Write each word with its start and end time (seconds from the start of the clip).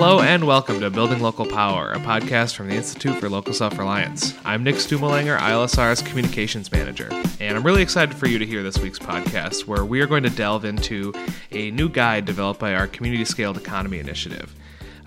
Hello 0.00 0.20
and 0.20 0.46
welcome 0.46 0.78
to 0.78 0.90
Building 0.90 1.18
Local 1.18 1.44
Power, 1.44 1.90
a 1.90 1.98
podcast 1.98 2.54
from 2.54 2.68
the 2.68 2.76
Institute 2.76 3.16
for 3.16 3.28
Local 3.28 3.52
Self 3.52 3.76
Reliance. 3.78 4.32
I'm 4.44 4.62
Nick 4.62 4.76
Stumo-Langer, 4.76 5.36
ILSR's 5.36 6.02
Communications 6.02 6.70
Manager, 6.70 7.08
and 7.40 7.58
I'm 7.58 7.64
really 7.64 7.82
excited 7.82 8.14
for 8.14 8.28
you 8.28 8.38
to 8.38 8.46
hear 8.46 8.62
this 8.62 8.78
week's 8.78 9.00
podcast 9.00 9.66
where 9.66 9.84
we 9.84 10.00
are 10.00 10.06
going 10.06 10.22
to 10.22 10.30
delve 10.30 10.64
into 10.64 11.12
a 11.50 11.72
new 11.72 11.88
guide 11.88 12.26
developed 12.26 12.60
by 12.60 12.74
our 12.74 12.86
Community 12.86 13.24
Scaled 13.24 13.56
Economy 13.56 13.98
Initiative. 13.98 14.54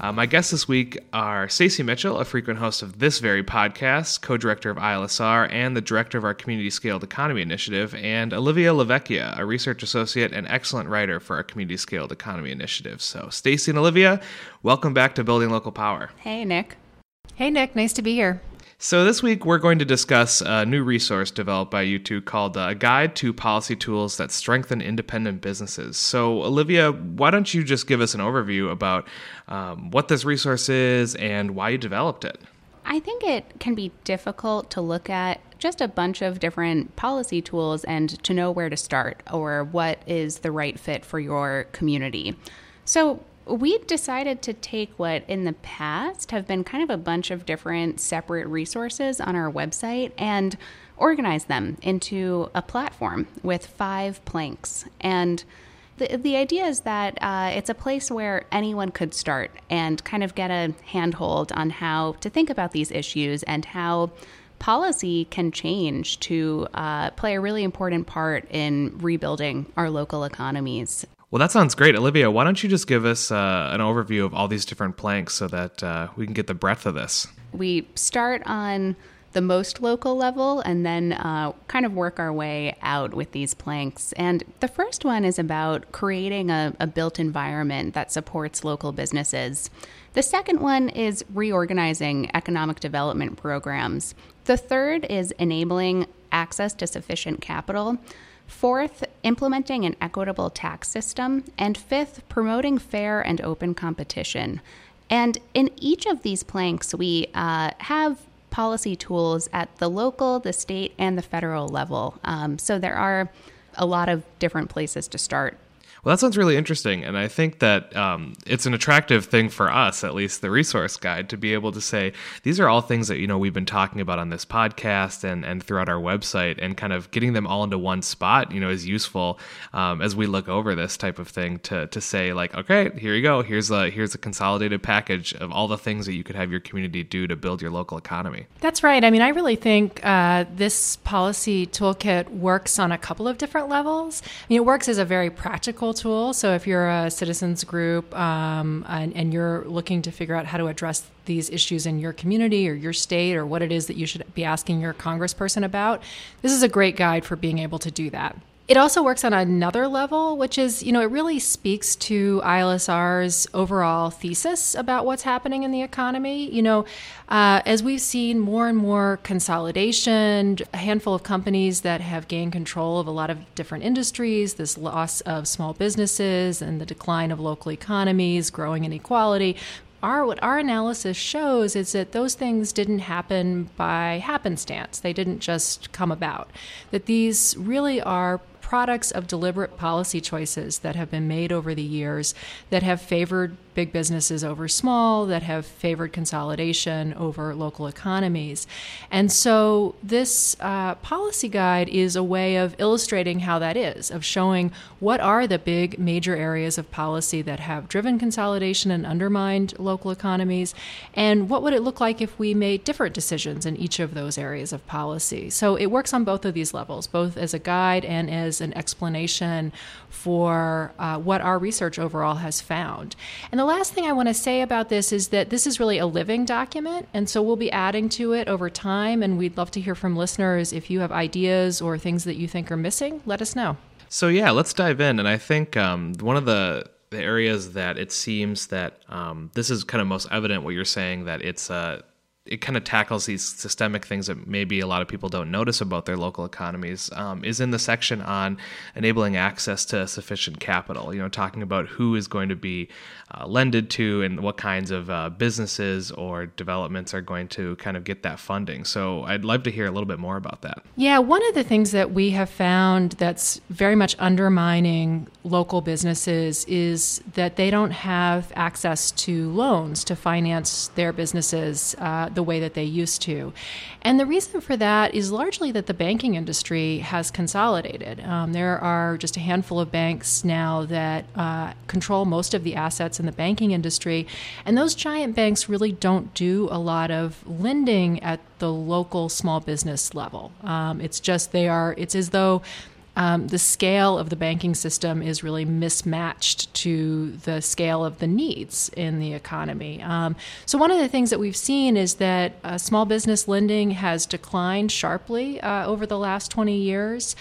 Uh, 0.01 0.11
my 0.11 0.25
guests 0.25 0.49
this 0.49 0.67
week 0.67 0.97
are 1.13 1.47
Stacy 1.47 1.83
Mitchell, 1.83 2.17
a 2.17 2.25
frequent 2.25 2.57
host 2.57 2.81
of 2.81 2.97
this 2.97 3.19
very 3.19 3.43
podcast, 3.43 4.21
co 4.21 4.35
director 4.35 4.71
of 4.71 4.77
ILSR, 4.77 5.47
and 5.51 5.77
the 5.77 5.81
director 5.81 6.17
of 6.17 6.23
our 6.23 6.33
Community 6.33 6.71
Scaled 6.71 7.03
Economy 7.03 7.43
Initiative, 7.43 7.93
and 7.93 8.33
Olivia 8.33 8.71
LaVecchia, 8.71 9.37
a 9.37 9.45
research 9.45 9.83
associate 9.83 10.33
and 10.33 10.47
excellent 10.47 10.89
writer 10.89 11.19
for 11.19 11.35
our 11.35 11.43
Community 11.43 11.77
Scaled 11.77 12.11
Economy 12.11 12.49
Initiative. 12.49 12.99
So, 12.99 13.29
Stacy 13.29 13.69
and 13.69 13.77
Olivia, 13.77 14.19
welcome 14.63 14.95
back 14.95 15.13
to 15.15 15.23
Building 15.23 15.51
Local 15.51 15.71
Power. 15.71 16.09
Hey, 16.17 16.45
Nick. 16.45 16.77
Hey, 17.35 17.51
Nick. 17.51 17.75
Nice 17.75 17.93
to 17.93 18.01
be 18.01 18.15
here. 18.15 18.41
So, 18.83 19.05
this 19.05 19.21
week 19.21 19.45
we're 19.45 19.59
going 19.59 19.77
to 19.77 19.85
discuss 19.85 20.41
a 20.41 20.65
new 20.65 20.83
resource 20.83 21.29
developed 21.29 21.69
by 21.69 21.83
you 21.83 21.99
two 21.99 22.19
called 22.19 22.57
A 22.57 22.73
Guide 22.73 23.15
to 23.17 23.31
Policy 23.31 23.75
Tools 23.75 24.17
That 24.17 24.31
Strengthen 24.31 24.81
Independent 24.81 25.39
Businesses. 25.39 25.97
So, 25.97 26.41
Olivia, 26.41 26.91
why 26.91 27.29
don't 27.29 27.53
you 27.53 27.63
just 27.63 27.85
give 27.85 28.01
us 28.01 28.15
an 28.15 28.21
overview 28.21 28.71
about 28.71 29.07
um, 29.47 29.91
what 29.91 30.07
this 30.07 30.25
resource 30.25 30.67
is 30.67 31.13
and 31.13 31.53
why 31.53 31.69
you 31.69 31.77
developed 31.77 32.25
it? 32.25 32.39
I 32.83 32.99
think 32.99 33.23
it 33.23 33.59
can 33.59 33.75
be 33.75 33.91
difficult 34.03 34.71
to 34.71 34.81
look 34.81 35.11
at 35.11 35.41
just 35.59 35.79
a 35.79 35.87
bunch 35.87 36.23
of 36.23 36.39
different 36.39 36.95
policy 36.95 37.39
tools 37.39 37.83
and 37.83 38.09
to 38.23 38.33
know 38.33 38.49
where 38.49 38.71
to 38.71 38.77
start 38.77 39.21
or 39.31 39.63
what 39.63 40.01
is 40.07 40.39
the 40.39 40.49
right 40.49 40.79
fit 40.79 41.05
for 41.05 41.19
your 41.19 41.67
community. 41.71 42.35
So, 42.85 43.23
we 43.51 43.77
decided 43.79 44.41
to 44.43 44.53
take 44.53 44.97
what 44.97 45.23
in 45.27 45.43
the 45.43 45.53
past 45.53 46.31
have 46.31 46.47
been 46.47 46.63
kind 46.63 46.83
of 46.83 46.89
a 46.89 46.97
bunch 46.97 47.31
of 47.31 47.45
different 47.45 47.99
separate 47.99 48.47
resources 48.47 49.19
on 49.19 49.35
our 49.35 49.51
website 49.51 50.11
and 50.17 50.57
organize 50.97 51.45
them 51.45 51.77
into 51.81 52.49
a 52.55 52.61
platform 52.61 53.27
with 53.43 53.65
five 53.65 54.23
planks. 54.25 54.85
And 55.01 55.43
the, 55.97 56.17
the 56.17 56.37
idea 56.37 56.65
is 56.65 56.81
that 56.81 57.17
uh, 57.21 57.51
it's 57.53 57.69
a 57.69 57.73
place 57.73 58.09
where 58.09 58.45
anyone 58.51 58.91
could 58.91 59.13
start 59.13 59.51
and 59.69 60.03
kind 60.03 60.23
of 60.23 60.35
get 60.35 60.49
a 60.49 60.73
handhold 60.85 61.51
on 61.53 61.69
how 61.69 62.13
to 62.21 62.29
think 62.29 62.49
about 62.49 62.71
these 62.71 62.91
issues 62.91 63.43
and 63.43 63.65
how 63.65 64.11
policy 64.59 65.25
can 65.25 65.51
change 65.51 66.19
to 66.19 66.67
uh, 66.75 67.09
play 67.11 67.35
a 67.35 67.41
really 67.41 67.63
important 67.63 68.05
part 68.07 68.47
in 68.51 68.97
rebuilding 68.99 69.65
our 69.75 69.89
local 69.89 70.23
economies. 70.23 71.05
Well, 71.31 71.39
that 71.39 71.51
sounds 71.51 71.75
great. 71.75 71.95
Olivia, 71.95 72.29
why 72.29 72.43
don't 72.43 72.61
you 72.61 72.67
just 72.67 72.87
give 72.87 73.05
us 73.05 73.31
uh, 73.31 73.69
an 73.71 73.79
overview 73.79 74.25
of 74.25 74.33
all 74.33 74.49
these 74.49 74.65
different 74.65 74.97
planks 74.97 75.33
so 75.33 75.47
that 75.47 75.81
uh, 75.81 76.09
we 76.17 76.25
can 76.25 76.33
get 76.33 76.47
the 76.47 76.53
breadth 76.53 76.85
of 76.85 76.93
this? 76.93 77.25
We 77.53 77.87
start 77.95 78.43
on 78.45 78.97
the 79.31 79.39
most 79.39 79.81
local 79.81 80.17
level 80.17 80.59
and 80.59 80.85
then 80.85 81.13
uh, 81.13 81.53
kind 81.69 81.85
of 81.85 81.93
work 81.93 82.19
our 82.19 82.33
way 82.33 82.75
out 82.81 83.13
with 83.13 83.31
these 83.31 83.53
planks. 83.53 84.11
And 84.13 84.43
the 84.59 84.67
first 84.67 85.05
one 85.05 85.23
is 85.23 85.39
about 85.39 85.89
creating 85.93 86.49
a, 86.49 86.75
a 86.81 86.87
built 86.87 87.17
environment 87.17 87.93
that 87.93 88.11
supports 88.11 88.65
local 88.65 88.91
businesses. 88.91 89.69
The 90.11 90.23
second 90.23 90.59
one 90.59 90.89
is 90.89 91.23
reorganizing 91.33 92.29
economic 92.33 92.81
development 92.81 93.37
programs. 93.37 94.15
The 94.43 94.57
third 94.57 95.05
is 95.09 95.31
enabling 95.39 96.07
access 96.33 96.73
to 96.73 96.87
sufficient 96.87 97.39
capital. 97.39 97.99
Fourth, 98.47 99.05
implementing 99.23 99.85
an 99.85 99.95
equitable 100.01 100.49
tax 100.49 100.87
system. 100.87 101.43
And 101.57 101.77
fifth, 101.77 102.27
promoting 102.29 102.77
fair 102.77 103.21
and 103.21 103.41
open 103.41 103.73
competition. 103.73 104.61
And 105.09 105.37
in 105.53 105.69
each 105.77 106.05
of 106.05 106.23
these 106.23 106.43
planks, 106.43 106.95
we 106.95 107.27
uh, 107.33 107.71
have 107.79 108.19
policy 108.49 108.95
tools 108.95 109.49
at 109.51 109.75
the 109.77 109.89
local, 109.89 110.39
the 110.39 110.53
state, 110.53 110.93
and 110.97 111.17
the 111.17 111.21
federal 111.21 111.67
level. 111.67 112.19
Um, 112.23 112.57
so 112.59 112.79
there 112.79 112.95
are 112.95 113.29
a 113.75 113.85
lot 113.85 114.09
of 114.09 114.23
different 114.39 114.69
places 114.69 115.07
to 115.09 115.17
start. 115.17 115.57
Well, 116.03 116.13
that 116.13 116.19
sounds 116.19 116.35
really 116.35 116.57
interesting, 116.57 117.03
and 117.03 117.15
I 117.15 117.27
think 117.27 117.59
that 117.59 117.95
um, 117.95 118.33
it's 118.47 118.65
an 118.65 118.73
attractive 118.73 119.25
thing 119.25 119.49
for 119.49 119.71
us, 119.71 120.03
at 120.03 120.15
least 120.15 120.41
the 120.41 120.49
resource 120.49 120.97
guide, 120.97 121.29
to 121.29 121.37
be 121.37 121.53
able 121.53 121.71
to 121.73 121.81
say 121.81 122.13
these 122.41 122.59
are 122.59 122.67
all 122.67 122.81
things 122.81 123.07
that 123.07 123.19
you 123.19 123.27
know 123.27 123.37
we've 123.37 123.53
been 123.53 123.67
talking 123.67 124.01
about 124.01 124.17
on 124.17 124.29
this 124.29 124.43
podcast 124.43 125.23
and 125.23 125.45
and 125.45 125.63
throughout 125.63 125.89
our 125.89 126.01
website, 126.01 126.57
and 126.59 126.75
kind 126.75 126.91
of 126.91 127.11
getting 127.11 127.33
them 127.33 127.45
all 127.45 127.63
into 127.63 127.77
one 127.77 128.01
spot, 128.01 128.51
you 128.51 128.59
know, 128.59 128.71
is 128.71 128.87
useful 128.87 129.37
um, 129.73 130.01
as 130.01 130.15
we 130.15 130.25
look 130.25 130.49
over 130.49 130.73
this 130.73 130.97
type 130.97 131.19
of 131.19 131.27
thing 131.27 131.59
to 131.59 131.85
to 131.85 132.01
say 132.01 132.33
like, 132.33 132.55
okay, 132.55 132.89
here 132.97 133.13
you 133.13 133.21
go, 133.21 133.43
here's 133.43 133.69
a 133.69 133.91
here's 133.91 134.15
a 134.15 134.17
consolidated 134.17 134.81
package 134.81 135.35
of 135.35 135.51
all 135.51 135.67
the 135.67 135.77
things 135.77 136.07
that 136.07 136.13
you 136.13 136.23
could 136.23 136.35
have 136.35 136.49
your 136.49 136.61
community 136.61 137.03
do 137.03 137.27
to 137.27 137.35
build 137.35 137.61
your 137.61 137.69
local 137.69 137.99
economy. 137.99 138.47
That's 138.59 138.81
right. 138.81 139.03
I 139.03 139.11
mean, 139.11 139.21
I 139.21 139.29
really 139.29 139.55
think 139.55 140.03
uh, 140.03 140.45
this 140.51 140.95
policy 140.95 141.67
toolkit 141.67 142.27
works 142.29 142.79
on 142.79 142.91
a 142.91 142.97
couple 142.97 143.27
of 143.27 143.37
different 143.37 143.69
levels. 143.69 144.23
I 144.25 144.45
mean, 144.49 144.57
it 144.57 144.65
works 144.65 144.89
as 144.89 144.97
a 144.97 145.05
very 145.05 145.29
practical 145.29 145.90
tool. 145.93 146.33
So 146.33 146.53
if 146.53 146.67
you're 146.67 146.89
a 146.89 147.11
citizens 147.11 147.63
group 147.63 148.15
um, 148.17 148.85
and, 148.87 149.15
and, 149.15 149.33
you're 149.33 149.63
looking 149.65 150.01
to 150.03 150.11
figure 150.11 150.35
out 150.35 150.45
how 150.45 150.57
to 150.57 150.67
address 150.67 151.03
these 151.25 151.49
issues 151.49 151.85
in 151.85 151.99
your 151.99 152.13
community 152.13 152.69
or 152.69 152.73
your 152.73 152.93
state 152.93 153.35
or 153.35 153.45
what 153.45 153.61
it 153.61 153.71
is 153.71 153.87
that 153.87 153.95
you 153.95 154.05
should 154.05 154.23
be 154.33 154.43
asking 154.43 154.81
your 154.81 154.93
congressperson 154.93 155.63
about, 155.63 156.01
this 156.41 156.51
is 156.51 156.63
a 156.63 156.67
great 156.67 156.95
guide 156.95 157.25
for 157.25 157.35
being 157.35 157.59
able 157.59 157.79
to 157.79 157.91
do 157.91 158.09
that. 158.09 158.35
It 158.71 158.77
also 158.77 159.03
works 159.03 159.25
on 159.25 159.33
another 159.33 159.85
level, 159.85 160.37
which 160.37 160.57
is, 160.57 160.81
you 160.81 160.93
know, 160.93 161.01
it 161.01 161.11
really 161.11 161.39
speaks 161.39 161.93
to 161.97 162.39
ILSR's 162.45 163.45
overall 163.53 164.11
thesis 164.11 164.75
about 164.75 165.05
what's 165.05 165.23
happening 165.23 165.63
in 165.63 165.71
the 165.71 165.81
economy. 165.81 166.49
You 166.49 166.61
know, 166.61 166.85
uh, 167.27 167.61
as 167.65 167.83
we've 167.83 167.99
seen 167.99 168.39
more 168.39 168.69
and 168.69 168.77
more 168.77 169.19
consolidation, 169.23 170.59
a 170.73 170.77
handful 170.77 171.13
of 171.13 171.21
companies 171.21 171.81
that 171.81 171.99
have 171.99 172.29
gained 172.29 172.53
control 172.53 173.01
of 173.01 173.07
a 173.07 173.11
lot 173.11 173.29
of 173.29 173.39
different 173.55 173.83
industries, 173.83 174.53
this 174.53 174.77
loss 174.77 175.19
of 175.19 175.49
small 175.49 175.73
businesses 175.73 176.61
and 176.61 176.79
the 176.79 176.85
decline 176.85 177.29
of 177.29 177.41
local 177.41 177.73
economies, 177.73 178.49
growing 178.49 178.85
inequality, 178.85 179.57
our 180.01 180.25
what 180.25 180.41
our 180.41 180.57
analysis 180.57 181.17
shows 181.17 181.75
is 181.75 181.91
that 181.91 182.11
those 182.11 182.35
things 182.35 182.71
didn't 182.71 182.99
happen 182.99 183.69
by 183.75 184.19
happenstance. 184.23 184.99
They 184.99 185.13
didn't 185.13 185.41
just 185.41 185.91
come 185.91 186.11
about. 186.11 186.49
That 186.91 187.05
these 187.05 187.55
really 187.57 188.01
are 188.01 188.39
products 188.71 189.11
of 189.11 189.27
deliberate 189.27 189.75
policy 189.75 190.21
choices 190.21 190.79
that 190.79 190.95
have 190.95 191.11
been 191.11 191.27
made 191.27 191.51
over 191.51 191.75
the 191.75 191.81
years 191.81 192.33
that 192.69 192.81
have 192.81 193.01
favored 193.01 193.57
big 193.73 193.91
businesses 193.91 194.43
over 194.43 194.67
small, 194.67 195.25
that 195.25 195.43
have 195.43 195.65
favored 195.65 196.13
consolidation 196.13 197.13
over 197.13 197.53
local 197.55 197.87
economies. 197.87 198.67
And 199.09 199.31
so, 199.31 199.95
this 200.03 200.55
uh, 200.59 200.95
policy 200.95 201.49
guide 201.49 201.89
is 201.89 202.15
a 202.15 202.23
way 202.23 202.57
of 202.57 202.75
illustrating 202.77 203.41
how 203.41 203.59
that 203.59 203.77
is, 203.77 204.11
of 204.11 204.25
showing 204.25 204.71
what 204.99 205.19
are 205.19 205.47
the 205.47 205.59
big 205.59 205.97
major 205.99 206.35
areas 206.35 206.77
of 206.77 206.91
policy 206.91 207.41
that 207.41 207.59
have 207.59 207.87
driven 207.87 208.19
consolidation 208.19 208.91
and 208.91 209.05
undermined 209.05 209.77
local 209.79 210.11
economies, 210.11 210.73
and 211.13 211.49
what 211.49 211.63
would 211.63 211.73
it 211.73 211.81
look 211.81 211.99
like 211.99 212.21
if 212.21 212.37
we 212.37 212.53
made 212.53 212.83
different 212.83 213.13
decisions 213.13 213.65
in 213.65 213.77
each 213.77 213.99
of 213.99 214.13
those 214.13 214.37
areas 214.37 214.73
of 214.73 214.85
policy. 214.87 215.49
So, 215.49 215.75
it 215.75 215.87
works 215.87 216.13
on 216.13 216.23
both 216.23 216.45
of 216.45 216.53
these 216.53 216.73
levels, 216.73 217.07
both 217.07 217.37
as 217.37 217.53
a 217.53 217.59
guide 217.59 218.05
and 218.05 218.29
as 218.29 218.61
an 218.61 218.75
explanation 218.77 219.71
for 220.09 220.91
uh, 220.99 221.17
what 221.17 221.41
our 221.41 221.57
research 221.57 221.97
overall 221.97 222.35
has 222.35 222.61
found. 222.61 223.15
And 223.51 223.60
the 223.61 223.65
last 223.65 223.93
thing 223.93 224.07
I 224.07 224.11
want 224.11 224.27
to 224.27 224.33
say 224.33 224.63
about 224.63 224.89
this 224.89 225.13
is 225.13 225.27
that 225.27 225.51
this 225.51 225.67
is 225.67 225.79
really 225.79 225.99
a 225.99 226.07
living 226.07 226.45
document, 226.45 227.07
and 227.13 227.29
so 227.29 227.43
we'll 227.43 227.55
be 227.55 227.71
adding 227.71 228.09
to 228.09 228.33
it 228.33 228.47
over 228.47 228.71
time. 228.71 229.21
And 229.21 229.37
we'd 229.37 229.55
love 229.55 229.69
to 229.71 229.79
hear 229.79 229.93
from 229.93 230.15
listeners 230.15 230.73
if 230.73 230.89
you 230.89 231.01
have 231.01 231.11
ideas 231.11 231.79
or 231.79 231.99
things 231.99 232.23
that 232.23 232.37
you 232.37 232.47
think 232.47 232.71
are 232.71 232.77
missing. 232.77 233.21
Let 233.23 233.39
us 233.39 233.55
know. 233.55 233.77
So 234.09 234.29
yeah, 234.29 234.49
let's 234.49 234.73
dive 234.73 234.99
in. 234.99 235.19
And 235.19 235.27
I 235.27 235.37
think 235.37 235.77
um, 235.77 236.15
one 236.21 236.37
of 236.37 236.45
the 236.45 236.89
the 237.11 237.21
areas 237.21 237.73
that 237.73 237.99
it 237.99 238.11
seems 238.11 238.65
that 238.67 238.97
um, 239.09 239.51
this 239.53 239.69
is 239.69 239.83
kind 239.83 240.01
of 240.01 240.07
most 240.07 240.27
evident 240.31 240.63
what 240.63 240.73
you're 240.73 240.83
saying 240.83 241.25
that 241.25 241.43
it's 241.43 241.69
uh, 241.69 242.01
it 242.45 242.57
kind 242.57 242.75
of 242.75 242.83
tackles 242.83 243.27
these 243.27 243.45
systemic 243.45 244.03
things 244.03 244.25
that 244.25 244.47
maybe 244.47 244.79
a 244.79 244.87
lot 244.87 245.03
of 245.03 245.07
people 245.07 245.29
don't 245.29 245.51
notice 245.51 245.79
about 245.79 246.07
their 246.07 246.17
local 246.17 246.43
economies 246.43 247.11
um, 247.13 247.43
is 247.45 247.59
in 247.59 247.69
the 247.69 247.77
section 247.77 248.19
on 248.19 248.57
enabling 248.95 249.35
access 249.35 249.85
to 249.85 250.07
sufficient 250.07 250.59
capital 250.59 251.13
you 251.13 251.21
know 251.21 251.29
talking 251.29 251.61
about 251.61 251.87
who 251.87 252.15
is 252.15 252.27
going 252.27 252.49
to 252.49 252.55
be 252.55 252.89
uh, 253.37 253.45
lended 253.45 253.91
to 253.91 254.23
and 254.23 254.39
what 254.39 254.57
kinds 254.57 254.89
of 254.89 255.09
uh, 255.11 255.29
businesses 255.29 256.11
or 256.11 256.47
developments 256.47 257.13
are 257.13 257.21
going 257.21 257.47
to 257.47 257.75
kind 257.75 257.95
of 257.95 258.03
get 258.03 258.23
that 258.23 258.39
funding. 258.39 258.83
So 258.85 259.23
i'd 259.23 259.45
love 259.45 259.61
to 259.63 259.71
hear 259.71 259.85
a 259.85 259.91
little 259.91 260.07
bit 260.07 260.19
more 260.19 260.37
about 260.37 260.63
that. 260.63 260.83
Yeah 260.95 261.19
one 261.19 261.45
of 261.47 261.53
the 261.53 261.63
things 261.63 261.91
that 261.91 262.11
we 262.11 262.31
have 262.31 262.49
found 262.49 263.11
that's 263.13 263.61
very 263.69 263.95
much 263.95 264.15
undermining 264.17 265.27
local 265.43 265.81
businesses 265.81 266.65
is 266.65 267.21
that 267.35 267.55
they 267.55 267.69
don't 267.69 267.91
have 267.91 268.51
access 268.55 269.11
to 269.11 269.51
loans 269.51 270.03
to 270.05 270.15
finance 270.15 270.87
their 270.95 271.13
businesses 271.13 271.95
uh, 271.99 272.29
the 272.35 272.43
way 272.43 272.59
that 272.59 272.73
they 272.73 272.83
used 272.83 273.21
to. 273.23 273.53
And 274.01 274.19
the 274.19 274.25
reason 274.25 274.61
for 274.61 274.75
that 274.77 275.13
is 275.13 275.31
largely 275.31 275.71
that 275.71 275.85
the 275.85 275.93
banking 275.93 276.35
industry 276.35 276.99
has 276.99 277.31
consolidated. 277.31 278.19
Um, 278.21 278.53
there 278.53 278.79
are 278.79 279.17
just 279.17 279.37
a 279.37 279.39
handful 279.39 279.79
of 279.79 279.91
banks 279.91 280.43
now 280.43 280.85
that 280.85 281.25
uh, 281.35 281.73
control 281.87 282.25
most 282.25 282.53
of 282.53 282.63
the 282.63 282.75
assets 282.75 283.19
in 283.19 283.25
the 283.25 283.31
banking 283.31 283.71
industry, 283.71 284.27
and 284.65 284.77
those 284.77 284.95
giant 284.95 285.35
banks 285.35 285.69
really 285.69 285.91
don't 285.91 286.33
do 286.33 286.67
a 286.71 286.79
lot 286.79 287.11
of 287.11 287.47
lending 287.47 288.21
at 288.23 288.39
the 288.59 288.71
local 288.71 289.27
small 289.29 289.59
business 289.59 290.13
level. 290.13 290.51
Um, 290.63 291.01
it's 291.01 291.19
just 291.19 291.51
they 291.51 291.67
are, 291.67 291.95
it's 291.97 292.15
as 292.15 292.29
though 292.29 292.61
um, 293.15 293.47
the 293.47 293.59
scale 293.59 294.17
of 294.17 294.29
the 294.29 294.35
banking 294.35 294.73
system 294.73 295.21
is 295.21 295.43
really 295.43 295.65
mismatched 295.65 296.73
to 296.75 297.31
the 297.43 297.61
scale 297.61 298.05
of 298.05 298.19
the 298.19 298.27
needs 298.27 298.89
in 298.95 299.19
the 299.19 299.33
economy. 299.33 300.01
Um, 300.01 300.35
so, 300.65 300.77
one 300.77 300.91
of 300.91 300.97
the 300.97 301.09
things 301.09 301.29
that 301.29 301.39
we've 301.39 301.55
seen 301.55 301.97
is 301.97 302.15
that 302.15 302.53
uh, 302.63 302.77
small 302.77 303.05
business 303.05 303.47
lending 303.47 303.91
has 303.91 304.25
declined 304.25 304.91
sharply 304.91 305.59
uh, 305.61 305.85
over 305.85 306.05
the 306.05 306.17
last 306.17 306.51
20 306.51 306.75
years 306.75 307.35